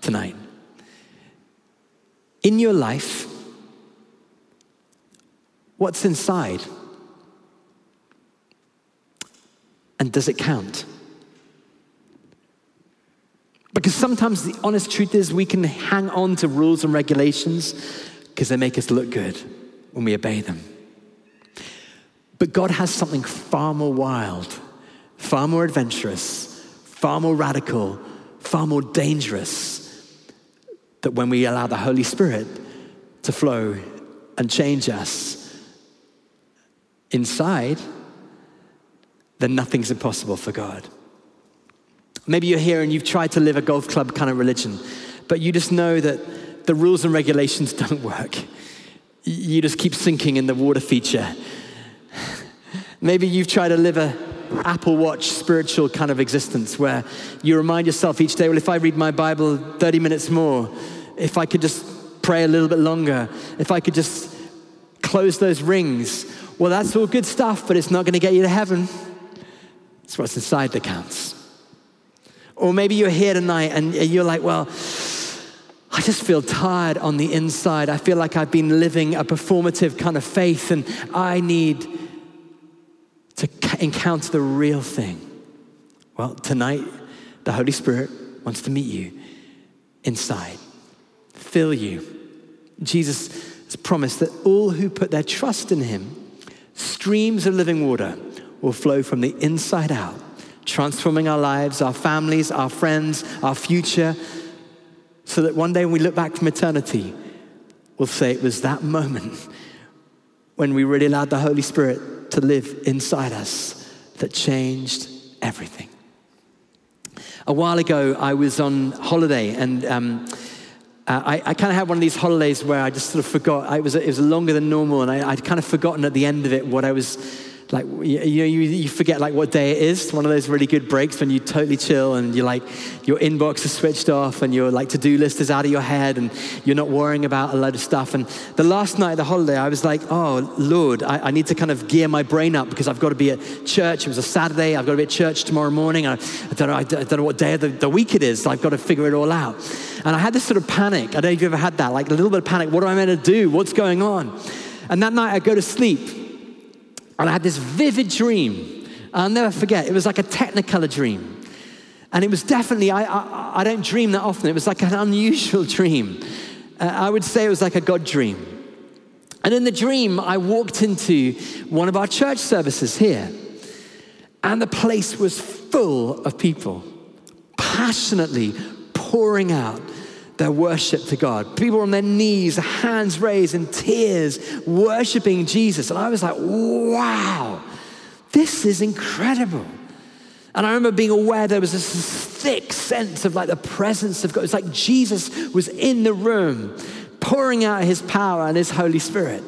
tonight. 0.02 0.36
In 2.44 2.60
your 2.60 2.74
life, 2.74 3.29
what's 5.80 6.06
inside? 6.06 6.62
And 9.98 10.12
does 10.12 10.28
it 10.28 10.38
count? 10.38 10.86
Because 13.74 13.96
sometimes 13.96 14.44
the 14.44 14.58
honest 14.64 14.92
truth 14.92 15.16
is 15.16 15.34
we 15.34 15.46
can 15.46 15.64
hang 15.64 16.10
on 16.10 16.36
to 16.38 16.48
rules 16.48 16.84
and 16.84 16.94
regulations 16.94 17.74
because 18.28 18.50
they 18.50 18.58
make 18.58 18.78
us 18.78 18.92
look 18.92 19.10
good 19.10 19.38
when 19.94 20.06
we 20.06 20.14
obey 20.14 20.42
them. 20.42 20.62
But 22.38 22.54
God 22.54 22.72
has 22.72 22.94
something 22.94 23.24
far 23.24 23.74
more 23.74 23.94
wild, 23.94 24.48
far 25.18 25.48
more 25.48 25.64
adventurous, 25.64 26.62
far 26.86 27.22
more 27.22 27.36
radical, 27.36 28.00
far 28.40 28.68
more 28.68 28.82
dangerous 28.82 29.80
that 31.02 31.12
when 31.12 31.30
we 31.30 31.46
allow 31.46 31.68
the 31.68 31.78
Holy 31.78 32.04
Spirit 32.04 32.48
to 33.24 33.32
flow 33.32 33.78
and 34.38 34.50
change 34.50 34.90
us 34.90 35.39
inside, 37.12 37.80
then 39.40 39.56
nothing's 39.56 39.92
impossible 39.92 40.38
for 40.38 40.52
God. 40.52 40.88
Maybe 42.28 42.48
you're 42.48 42.60
here 42.60 42.82
and 42.82 42.92
you've 42.92 43.04
tried 43.04 43.32
to 43.32 43.40
live 43.40 43.56
a 43.56 43.62
golf 43.62 43.88
club 43.88 44.14
kind 44.14 44.30
of 44.30 44.38
religion, 44.38 44.78
but 45.28 45.40
you 45.40 45.52
just 45.52 45.72
know 45.72 46.00
that 46.00 46.66
the 46.66 46.76
rules 46.76 47.04
and 47.04 47.14
regulations 47.14 47.74
don't 47.88 48.02
work. 48.02 48.38
You 49.24 49.62
just 49.62 49.78
keep 49.78 49.96
sinking 49.96 50.38
in 50.38 50.46
the 50.48 50.56
water 50.56 50.80
feature. 50.80 51.36
Maybe 53.02 53.28
you've 53.28 53.48
tried 53.48 53.70
to 53.70 53.78
live 53.78 53.98
a 53.98 54.16
Apple 54.66 54.98
Watch 54.98 55.30
spiritual 55.30 55.90
kind 55.90 56.12
of 56.12 56.20
existence 56.20 56.80
where 56.80 57.04
you 57.44 57.56
remind 57.56 57.88
yourself 57.88 58.20
each 58.20 58.36
day, 58.36 58.50
well, 58.50 58.58
if 58.58 58.70
I 58.70 58.76
read 58.76 58.98
my 58.98 59.12
Bible 59.12 59.58
30 59.58 60.00
minutes 60.00 60.30
more, 60.30 60.70
if 61.18 61.38
I 61.38 61.46
could 61.46 61.62
just 61.62 61.86
pray 62.22 62.44
a 62.44 62.48
little 62.48 62.68
bit 62.68 62.80
longer, 62.80 63.30
if 63.58 63.72
I 63.72 63.80
could 63.80 63.94
just 63.94 64.36
close 65.02 65.40
those 65.40 65.62
rings, 65.62 66.26
well, 66.60 66.70
that's 66.70 66.96
all 66.96 67.08
good 67.08 67.26
stuff, 67.26 67.68
but 67.68 67.78
it's 67.78 67.90
not 67.90 68.06
going 68.06 68.14
to 68.14 68.20
get 68.20 68.34
you 68.34 68.44
to 68.44 68.50
heaven. 68.50 68.88
It's 70.04 70.18
what's 70.18 70.36
inside 70.36 70.72
that 70.74 70.84
counts. 70.84 71.34
Or 72.56 72.74
maybe 72.74 72.96
you're 72.96 73.10
here 73.10 73.34
tonight 73.34 73.72
and 73.72 73.96
you're 73.96 74.26
like, 74.26 74.44
well, 74.44 74.68
I 75.92 76.02
just 76.02 76.24
feel 76.24 76.42
tired 76.42 76.98
on 76.98 77.16
the 77.16 77.32
inside. 77.34 77.88
I 77.88 77.96
feel 77.98 78.18
like 78.18 78.36
I've 78.36 78.52
been 78.52 78.80
living 78.80 79.16
a 79.16 79.24
performative 79.24 79.98
kind 79.98 80.18
of 80.18 80.24
faith 80.26 80.70
and 80.72 80.86
I 81.14 81.40
need 81.40 81.88
to 83.38 83.50
encounter 83.80 84.32
the 84.32 84.42
real 84.42 84.82
thing. 84.82 85.26
Well, 86.18 86.36
tonight, 86.36 86.84
the 87.46 87.54
Holy 87.54 87.72
Spirit 87.72 88.10
wants 88.44 88.62
to 88.64 88.70
meet 88.70 88.86
you 88.86 89.18
inside, 90.04 90.58
fill 91.34 91.74
you. 91.74 92.06
Jesus 92.84 93.30
has 93.66 93.78
promised 93.78 94.20
that 94.20 94.30
all 94.44 94.72
who 94.72 94.90
put 94.90 95.12
their 95.12 95.24
trust 95.24 95.72
in 95.72 95.80
him, 95.82 96.19
streams 96.80 97.46
of 97.46 97.54
living 97.54 97.88
water 97.88 98.18
will 98.62 98.74
flow 98.74 99.04
from 99.04 99.22
the 99.22 99.36
inside 99.44 99.92
out 99.92 100.20
transforming 100.66 101.28
our 101.28 101.38
lives, 101.38 101.82
our 101.82 101.94
families, 101.94 102.52
our 102.52 102.70
friends, 102.70 103.24
our 103.44 103.56
future, 103.56 104.16
so 105.26 105.42
that 105.42 105.56
one 105.56 105.74
day 105.74 105.86
when 105.86 105.94
we 105.94 106.00
look 106.00 106.16
back 106.16 106.36
from 106.36 106.48
eternity, 106.48 107.14
we'll 107.98 108.08
say 108.08 108.32
it 108.32 108.42
was 108.42 108.62
that 108.62 108.84
moment 108.84 109.48
when 110.56 110.74
we 110.74 110.84
really 110.84 111.08
allowed 111.08 111.30
the 111.30 111.40
Holy 111.40 111.62
Spirit 111.62 112.32
to 112.32 112.42
live 112.42 112.84
inside 112.86 113.32
us 113.32 113.92
that 114.18 114.34
changed 114.34 115.10
everything. 115.42 115.90
A 117.48 117.54
while 117.54 117.80
ago, 117.80 118.16
I 118.20 118.34
was 118.36 118.60
on 118.60 118.92
holiday 118.92 119.56
and 119.56 119.84
um, 119.86 120.28
uh, 121.10 121.24
I, 121.26 121.42
I 121.44 121.54
kind 121.56 121.72
of 121.72 121.76
had 121.76 121.90
one 121.90 121.98
of 121.98 122.02
these 122.02 122.16
holidays 122.16 122.64
where 122.64 122.82
I 122.82 122.92
just 122.92 123.10
sort 123.10 123.26
of 123.26 123.30
forgot. 123.30 123.68
I, 123.68 123.78
it, 123.78 123.84
was, 123.84 123.96
it 123.96 124.06
was 124.06 124.20
longer 124.20 124.54
than 124.54 124.70
normal, 124.70 125.02
and 125.02 125.10
I, 125.10 125.28
I'd 125.28 125.44
kind 125.44 125.58
of 125.58 125.66
forgotten 125.66 126.06
at 126.06 126.14
the 126.14 126.24
end 126.24 126.46
of 126.46 126.54
it 126.54 126.68
what 126.68 126.86
I 126.86 126.92
was 126.92 127.18
like 127.72 127.86
you, 127.86 128.20
you, 128.24 128.46
you 128.46 128.90
forget 128.90 129.22
like 129.22 129.36
what 129.36 129.52
day 129.52 129.72
it 129.72 129.84
is. 129.84 130.12
One 130.12 130.26
of 130.26 130.32
those 130.32 130.50
really 130.50 130.66
good 130.66 130.90
breaks 130.90 131.20
when 131.20 131.30
you 131.30 131.38
totally 131.38 131.78
chill 131.78 132.16
and 132.16 132.34
you're 132.34 132.46
like 132.46 132.64
your 133.06 133.20
inbox 133.20 133.64
is 133.64 133.72
switched 133.74 134.10
off 134.10 134.42
and 134.42 134.56
your 134.56 134.72
like 134.72 134.90
to-do 134.90 135.20
list 135.20 135.40
is 135.40 135.52
out 135.52 135.66
of 135.66 135.72
your 135.72 135.82
head 135.82 136.18
and 136.18 136.32
you're 136.66 136.76
not 136.76 136.90
worrying 136.90 137.26
about 137.26 137.54
a 137.54 137.58
load 137.58 137.76
of 137.76 137.82
stuff. 137.82 138.16
And 138.16 138.26
the 138.56 138.64
last 138.64 138.98
night 138.98 139.12
of 139.12 139.18
the 139.18 139.24
holiday 139.24 139.56
i 139.56 139.70
was 139.70 139.84
like 139.84 140.02
oh 140.10 140.56
lord 140.58 141.04
I, 141.04 141.28
I 141.28 141.32
need 141.32 141.46
to 141.48 141.56
kind 141.56 141.70
of 141.70 141.88
gear 141.88 142.08
my 142.08 142.24
brain 142.24 142.56
up 142.56 142.72
because 142.72 142.88
i've 142.88 143.00
got 143.00 143.10
to 143.10 143.16
be 143.16 143.30
at 143.30 143.40
church. 143.68 144.02
It 144.02 144.08
was 144.08 144.18
a 144.18 144.24
saturday. 144.24 144.76
I've 144.76 144.88
got 144.88 144.94
to 144.94 144.98
be 144.98 145.04
at 145.04 145.10
church 145.10 145.44
tomorrow 145.44 145.70
morning. 145.70 146.08
I, 146.08 146.14
I 146.14 146.54
don't 146.56 146.70
know 146.70 146.76
I, 146.76 146.84
don't 146.84 147.12
know 147.12 147.24
what 147.24 147.38
day 147.38 147.54
of 147.54 147.62
the, 147.62 147.68
the 147.68 147.90
week 147.90 148.16
it 148.16 148.24
is. 148.24 148.42
So 148.42 148.50
i've 148.50 148.64
got 148.64 148.72
to 148.72 148.80
figure 148.80 149.06
it 149.08 149.14
all 149.14 149.32
out. 149.32 149.56
And 150.06 150.16
i 150.16 150.20
had 150.20 150.34
this 150.34 150.44
sort 150.44 150.58
of 150.58 150.68
panic. 150.68 151.10
I 151.10 151.22
don't 151.22 151.24
know 151.26 151.30
if 151.30 151.42
you've 151.42 151.54
ever 151.54 151.62
had 151.62 151.78
that 151.78 151.90
like 151.90 152.08
a 152.08 152.16
little 152.16 152.32
bit 152.32 152.40
of 152.40 152.46
panic. 152.46 152.72
What 152.72 152.84
am 152.84 152.90
i 152.90 152.96
meant 152.96 153.24
to 153.24 153.32
do? 153.32 153.52
What's 153.52 153.74
going 153.74 154.02
on? 154.02 154.40
And 154.90 155.04
that 155.04 155.14
night 155.14 155.34
i 155.34 155.38
go 155.38 155.54
to 155.54 155.62
sleep 155.62 156.19
and 157.20 157.30
I 157.30 157.34
had 157.34 157.44
this 157.44 157.58
vivid 157.58 158.10
dream. 158.10 158.90
I'll 159.14 159.30
never 159.30 159.52
forget. 159.52 159.88
It 159.88 159.94
was 159.94 160.06
like 160.06 160.18
a 160.18 160.24
technicolor 160.24 160.92
dream. 160.92 161.42
And 162.14 162.24
it 162.24 162.32
was 162.32 162.42
definitely, 162.42 162.92
I, 162.92 163.04
I, 163.04 163.60
I 163.60 163.64
don't 163.64 163.84
dream 163.84 164.14
that 164.14 164.22
often. 164.22 164.50
It 164.50 164.54
was 164.54 164.66
like 164.66 164.82
an 164.82 164.94
unusual 164.94 165.64
dream. 165.66 166.22
Uh, 166.80 166.86
I 166.86 167.10
would 167.10 167.24
say 167.24 167.46
it 167.46 167.50
was 167.50 167.62
like 167.62 167.76
a 167.76 167.82
God 167.82 168.06
dream. 168.06 168.56
And 169.44 169.54
in 169.54 169.64
the 169.64 169.72
dream, 169.72 170.20
I 170.20 170.38
walked 170.38 170.82
into 170.82 171.34
one 171.70 171.88
of 171.90 171.98
our 171.98 172.08
church 172.08 172.40
services 172.40 172.98
here. 172.98 173.30
And 174.44 174.62
the 174.62 174.68
place 174.68 175.20
was 175.20 175.40
full 175.40 176.24
of 176.26 176.38
people, 176.38 176.84
passionately 177.58 178.54
pouring 178.94 179.52
out 179.52 179.82
their 180.40 180.52
worship 180.52 181.04
to 181.04 181.16
God. 181.16 181.56
People 181.56 181.82
on 181.82 181.92
their 181.92 182.02
knees, 182.02 182.56
hands 182.56 183.20
raised 183.20 183.54
in 183.54 183.68
tears, 183.68 184.40
worshiping 184.66 185.46
Jesus. 185.46 185.92
And 185.92 186.00
I 186.00 186.10
was 186.10 186.24
like, 186.24 186.36
wow, 186.38 187.62
this 188.32 188.66
is 188.66 188.82
incredible. 188.82 189.66
And 190.56 190.66
I 190.66 190.70
remember 190.70 190.92
being 190.92 191.12
aware 191.12 191.48
there 191.48 191.62
was 191.62 191.74
this 191.74 192.26
thick 192.42 192.74
sense 192.74 193.26
of 193.26 193.36
like 193.36 193.50
the 193.50 193.58
presence 193.58 194.24
of 194.24 194.34
God. 194.34 194.46
It's 194.46 194.54
like 194.54 194.72
Jesus 194.72 195.54
was 195.54 195.68
in 195.68 196.04
the 196.04 196.14
room, 196.14 196.76
pouring 197.20 197.66
out 197.66 197.84
his 197.84 198.02
power 198.02 198.48
and 198.48 198.58
his 198.58 198.72
Holy 198.72 199.00
Spirit. 199.00 199.44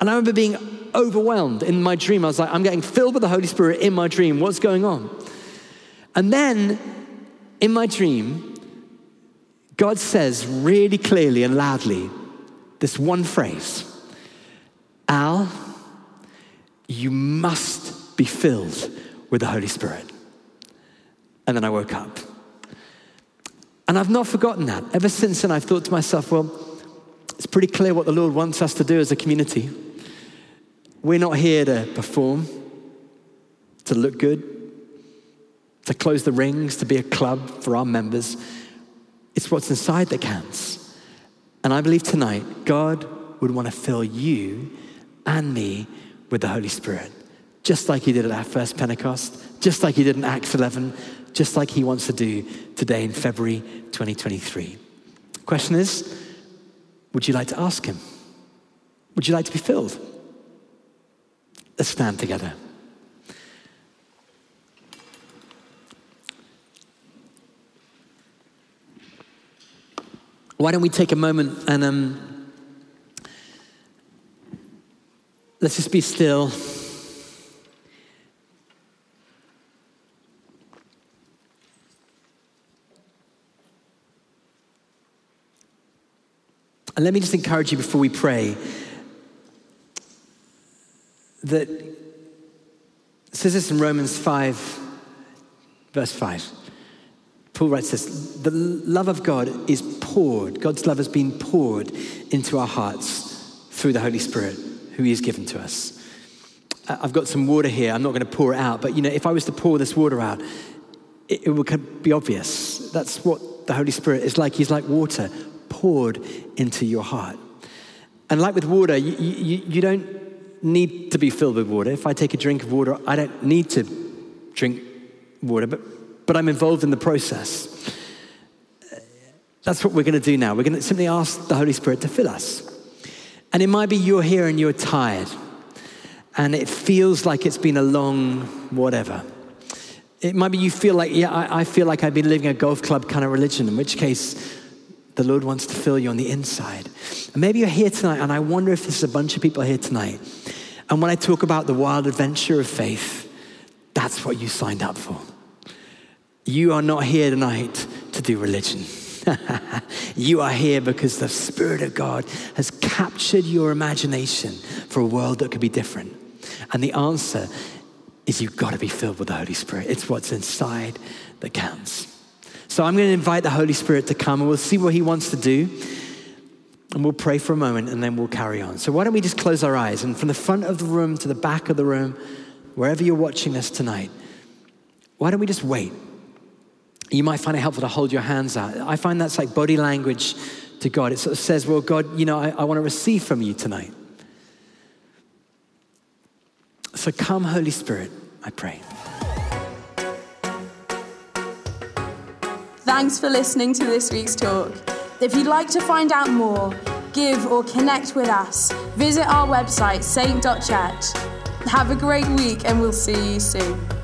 And 0.00 0.10
I 0.10 0.14
remember 0.14 0.32
being 0.32 0.56
overwhelmed 0.94 1.62
in 1.62 1.82
my 1.82 1.94
dream. 1.94 2.24
I 2.24 2.28
was 2.28 2.38
like, 2.38 2.50
I'm 2.50 2.62
getting 2.62 2.82
filled 2.82 3.14
with 3.14 3.20
the 3.20 3.28
Holy 3.28 3.46
Spirit 3.46 3.80
in 3.80 3.92
my 3.92 4.08
dream. 4.08 4.40
What's 4.40 4.60
going 4.60 4.84
on? 4.84 5.10
And 6.14 6.32
then 6.32 6.78
in 7.60 7.72
my 7.72 7.86
dream, 7.86 8.45
God 9.76 9.98
says 9.98 10.46
really 10.46 10.98
clearly 10.98 11.42
and 11.42 11.54
loudly 11.54 12.10
this 12.78 12.98
one 12.98 13.24
phrase 13.24 13.84
Al, 15.08 15.48
you 16.88 17.10
must 17.10 18.16
be 18.16 18.24
filled 18.24 18.90
with 19.30 19.40
the 19.40 19.46
Holy 19.46 19.66
Spirit. 19.66 20.04
And 21.46 21.56
then 21.56 21.64
I 21.64 21.70
woke 21.70 21.92
up. 21.92 22.18
And 23.88 23.98
I've 23.98 24.10
not 24.10 24.26
forgotten 24.26 24.66
that. 24.66 24.82
Ever 24.94 25.08
since 25.08 25.42
then, 25.42 25.52
I've 25.52 25.64
thought 25.64 25.84
to 25.84 25.92
myself, 25.92 26.32
well, 26.32 26.50
it's 27.34 27.46
pretty 27.46 27.68
clear 27.68 27.94
what 27.94 28.06
the 28.06 28.12
Lord 28.12 28.34
wants 28.34 28.62
us 28.62 28.74
to 28.74 28.84
do 28.84 28.98
as 28.98 29.12
a 29.12 29.16
community. 29.16 29.70
We're 31.02 31.20
not 31.20 31.36
here 31.36 31.64
to 31.64 31.88
perform, 31.94 32.48
to 33.84 33.94
look 33.94 34.18
good, 34.18 34.42
to 35.84 35.94
close 35.94 36.24
the 36.24 36.32
rings, 36.32 36.76
to 36.78 36.84
be 36.84 36.96
a 36.96 37.02
club 37.02 37.62
for 37.62 37.76
our 37.76 37.84
members. 37.84 38.36
It's 39.36 39.50
what's 39.50 39.70
inside 39.70 40.08
that 40.08 40.22
counts. 40.22 40.94
And 41.62 41.72
I 41.72 41.82
believe 41.82 42.02
tonight, 42.02 42.64
God 42.64 43.06
would 43.40 43.50
want 43.50 43.68
to 43.68 43.72
fill 43.72 44.02
you 44.02 44.76
and 45.26 45.52
me 45.52 45.86
with 46.30 46.40
the 46.40 46.48
Holy 46.48 46.68
Spirit, 46.68 47.12
just 47.62 47.88
like 47.88 48.02
He 48.02 48.12
did 48.12 48.24
at 48.24 48.30
our 48.30 48.44
first 48.44 48.76
Pentecost, 48.78 49.60
just 49.60 49.82
like 49.82 49.94
He 49.94 50.04
did 50.04 50.16
in 50.16 50.24
Acts 50.24 50.54
11, 50.54 50.94
just 51.32 51.56
like 51.56 51.70
He 51.70 51.84
wants 51.84 52.06
to 52.06 52.12
do 52.12 52.44
today 52.76 53.04
in 53.04 53.12
February 53.12 53.60
2023. 53.92 54.78
Question 55.44 55.76
is 55.76 56.22
would 57.12 57.28
you 57.28 57.34
like 57.34 57.48
to 57.48 57.60
ask 57.60 57.84
Him? 57.84 57.98
Would 59.14 59.28
you 59.28 59.34
like 59.34 59.46
to 59.46 59.52
be 59.52 59.58
filled? 59.58 59.98
Let's 61.78 61.90
stand 61.90 62.18
together. 62.18 62.52
Why 70.56 70.72
don't 70.72 70.80
we 70.80 70.88
take 70.88 71.12
a 71.12 71.16
moment 71.16 71.64
and 71.68 71.84
um, 71.84 72.52
let's 75.60 75.76
just 75.76 75.92
be 75.92 76.00
still. 76.00 76.50
And 86.96 87.04
let 87.04 87.12
me 87.12 87.20
just 87.20 87.34
encourage 87.34 87.70
you 87.70 87.76
before 87.76 88.00
we 88.00 88.08
pray 88.08 88.56
that 91.44 91.68
says 93.32 93.52
this 93.52 93.70
in 93.70 93.78
Romans 93.78 94.16
5, 94.18 94.80
verse 95.92 96.12
5. 96.12 96.50
Paul 97.52 97.68
writes 97.68 97.90
this 97.90 98.36
The 98.36 98.50
love 98.50 99.08
of 99.08 99.22
God 99.22 99.68
is 99.68 99.82
poured, 100.16 100.62
God's 100.62 100.86
love 100.86 100.96
has 100.96 101.08
been 101.08 101.30
poured 101.30 101.92
into 102.30 102.58
our 102.58 102.66
hearts 102.66 103.66
through 103.70 103.92
the 103.92 104.00
Holy 104.00 104.18
Spirit 104.18 104.56
who 104.94 105.02
He 105.02 105.10
has 105.10 105.20
given 105.20 105.44
to 105.44 105.60
us. 105.60 106.02
I've 106.88 107.12
got 107.12 107.28
some 107.28 107.46
water 107.46 107.68
here. 107.68 107.92
I'm 107.92 108.02
not 108.02 108.12
going 108.12 108.20
to 108.20 108.36
pour 108.36 108.54
it 108.54 108.56
out, 108.56 108.80
but 108.80 108.96
you 108.96 109.02
know, 109.02 109.10
if 109.10 109.26
I 109.26 109.32
was 109.32 109.44
to 109.44 109.52
pour 109.52 109.76
this 109.76 109.94
water 109.94 110.18
out, 110.18 110.40
it, 111.28 111.48
it 111.48 111.50
would 111.50 112.02
be 112.02 112.12
obvious. 112.12 112.90
That's 112.92 113.26
what 113.26 113.66
the 113.66 113.74
Holy 113.74 113.90
Spirit 113.90 114.22
is 114.22 114.38
like. 114.38 114.54
He's 114.54 114.70
like 114.70 114.88
water 114.88 115.28
poured 115.68 116.16
into 116.56 116.86
your 116.86 117.04
heart. 117.04 117.36
And 118.30 118.40
like 118.40 118.54
with 118.54 118.64
water, 118.64 118.96
you, 118.96 119.12
you, 119.18 119.64
you 119.66 119.80
don't 119.82 120.64
need 120.64 121.12
to 121.12 121.18
be 121.18 121.28
filled 121.28 121.56
with 121.56 121.68
water. 121.68 121.90
If 121.90 122.06
I 122.06 122.14
take 122.14 122.32
a 122.32 122.38
drink 122.38 122.62
of 122.62 122.72
water, 122.72 122.96
I 123.06 123.16
don't 123.16 123.42
need 123.42 123.68
to 123.70 123.82
drink 124.54 124.80
water, 125.42 125.66
but, 125.66 126.26
but 126.26 126.38
I'm 126.38 126.48
involved 126.48 126.84
in 126.84 126.88
the 126.88 126.96
process. 126.96 127.94
That's 129.66 129.82
what 129.82 129.92
we're 129.92 130.04
going 130.04 130.14
to 130.14 130.20
do 130.20 130.38
now. 130.38 130.54
We're 130.54 130.62
going 130.62 130.74
to 130.74 130.80
simply 130.80 131.08
ask 131.08 131.48
the 131.48 131.56
Holy 131.56 131.72
Spirit 131.72 132.02
to 132.02 132.08
fill 132.08 132.28
us. 132.28 132.62
And 133.52 133.60
it 133.64 133.66
might 133.66 133.88
be 133.88 133.96
you're 133.96 134.22
here 134.22 134.46
and 134.46 134.60
you're 134.60 134.72
tired, 134.72 135.26
and 136.36 136.54
it 136.54 136.68
feels 136.68 137.26
like 137.26 137.44
it's 137.44 137.58
been 137.58 137.76
a 137.76 137.82
long 137.82 138.42
whatever. 138.70 139.24
It 140.20 140.36
might 140.36 140.52
be 140.52 140.58
you 140.58 140.70
feel 140.70 140.94
like, 140.94 141.12
yeah, 141.12 141.32
I, 141.32 141.60
I 141.60 141.64
feel 141.64 141.84
like 141.84 142.04
I've 142.04 142.14
been 142.14 142.28
living 142.28 142.46
a 142.46 142.54
golf 142.54 142.80
club 142.80 143.08
kind 143.08 143.24
of 143.24 143.32
religion, 143.32 143.66
in 143.66 143.76
which 143.76 143.96
case 143.96 144.56
the 145.16 145.24
Lord 145.24 145.42
wants 145.42 145.66
to 145.66 145.74
fill 145.74 145.98
you 145.98 146.10
on 146.10 146.16
the 146.16 146.30
inside. 146.30 146.88
And 147.32 147.40
maybe 147.40 147.58
you're 147.58 147.68
here 147.68 147.90
tonight, 147.90 148.20
and 148.20 148.32
I 148.32 148.38
wonder 148.38 148.72
if 148.72 148.82
there's 148.82 149.02
a 149.02 149.08
bunch 149.08 149.34
of 149.34 149.42
people 149.42 149.64
here 149.64 149.78
tonight. 149.78 150.20
And 150.88 151.02
when 151.02 151.10
I 151.10 151.16
talk 151.16 151.42
about 151.42 151.66
the 151.66 151.74
wild 151.74 152.06
adventure 152.06 152.60
of 152.60 152.68
faith, 152.68 153.28
that's 153.94 154.24
what 154.24 154.38
you 154.38 154.46
signed 154.46 154.84
up 154.84 154.96
for. 154.96 155.20
You 156.44 156.72
are 156.72 156.82
not 156.82 157.02
here 157.02 157.30
tonight 157.30 157.84
to 158.12 158.22
do 158.22 158.38
religion. 158.38 158.84
you 160.16 160.40
are 160.40 160.52
here 160.52 160.80
because 160.80 161.18
the 161.18 161.28
Spirit 161.28 161.82
of 161.82 161.94
God 161.94 162.24
has 162.54 162.70
captured 162.70 163.44
your 163.44 163.70
imagination 163.70 164.52
for 164.88 165.00
a 165.00 165.06
world 165.06 165.40
that 165.40 165.50
could 165.50 165.60
be 165.60 165.68
different. 165.68 166.14
And 166.72 166.82
the 166.82 166.92
answer 166.92 167.48
is 168.26 168.40
you've 168.40 168.56
got 168.56 168.72
to 168.72 168.78
be 168.78 168.88
filled 168.88 169.18
with 169.18 169.28
the 169.28 169.34
Holy 169.34 169.54
Spirit. 169.54 169.86
It's 169.88 170.08
what's 170.08 170.32
inside 170.32 170.98
that 171.40 171.54
counts. 171.54 172.12
So 172.68 172.84
I'm 172.84 172.96
going 172.96 173.08
to 173.08 173.14
invite 173.14 173.42
the 173.42 173.50
Holy 173.50 173.72
Spirit 173.72 174.08
to 174.08 174.14
come 174.14 174.40
and 174.40 174.48
we'll 174.48 174.58
see 174.58 174.78
what 174.78 174.92
he 174.92 175.02
wants 175.02 175.30
to 175.30 175.36
do. 175.36 175.68
And 176.94 177.04
we'll 177.04 177.12
pray 177.12 177.38
for 177.38 177.52
a 177.52 177.56
moment 177.56 177.88
and 177.88 178.02
then 178.02 178.16
we'll 178.16 178.28
carry 178.28 178.62
on. 178.62 178.78
So 178.78 178.92
why 178.92 179.04
don't 179.04 179.12
we 179.12 179.20
just 179.20 179.38
close 179.38 179.62
our 179.62 179.76
eyes 179.76 180.02
and 180.04 180.16
from 180.16 180.28
the 180.28 180.34
front 180.34 180.64
of 180.64 180.78
the 180.78 180.84
room 180.84 181.18
to 181.18 181.28
the 181.28 181.34
back 181.34 181.68
of 181.68 181.76
the 181.76 181.84
room, 181.84 182.12
wherever 182.74 183.02
you're 183.02 183.16
watching 183.16 183.56
us 183.56 183.70
tonight, 183.70 184.10
why 185.18 185.30
don't 185.30 185.40
we 185.40 185.46
just 185.46 185.64
wait? 185.64 185.92
You 187.10 187.22
might 187.22 187.38
find 187.38 187.56
it 187.56 187.60
helpful 187.60 187.82
to 187.82 187.88
hold 187.88 188.12
your 188.12 188.22
hands 188.22 188.56
out. 188.56 188.76
I 188.76 188.96
find 188.96 189.20
that's 189.20 189.38
like 189.38 189.54
body 189.54 189.76
language 189.76 190.34
to 190.80 190.88
God. 190.88 191.12
It 191.12 191.18
sort 191.18 191.32
of 191.32 191.38
says, 191.38 191.66
Well, 191.66 191.80
God, 191.80 192.18
you 192.18 192.26
know, 192.26 192.38
I, 192.38 192.50
I 192.50 192.64
want 192.64 192.78
to 192.78 192.82
receive 192.82 193.22
from 193.22 193.42
you 193.42 193.54
tonight. 193.54 193.92
So 196.94 197.12
come, 197.12 197.44
Holy 197.44 197.70
Spirit, 197.70 198.10
I 198.42 198.50
pray. 198.50 198.80
Thanks 202.78 203.18
for 203.18 203.28
listening 203.28 203.74
to 203.74 203.84
this 203.84 204.10
week's 204.10 204.34
talk. 204.34 204.72
If 205.20 205.34
you'd 205.34 205.46
like 205.46 205.68
to 205.70 205.80
find 205.80 206.12
out 206.12 206.30
more, 206.30 206.74
give, 207.12 207.46
or 207.46 207.62
connect 207.64 208.14
with 208.14 208.28
us, 208.28 208.72
visit 208.96 209.26
our 209.26 209.46
website, 209.46 210.02
saint.church. 210.02 211.12
Have 211.68 211.90
a 211.90 211.96
great 211.96 212.26
week, 212.28 212.64
and 212.64 212.80
we'll 212.80 212.92
see 212.92 213.34
you 213.34 213.40
soon. 213.40 213.95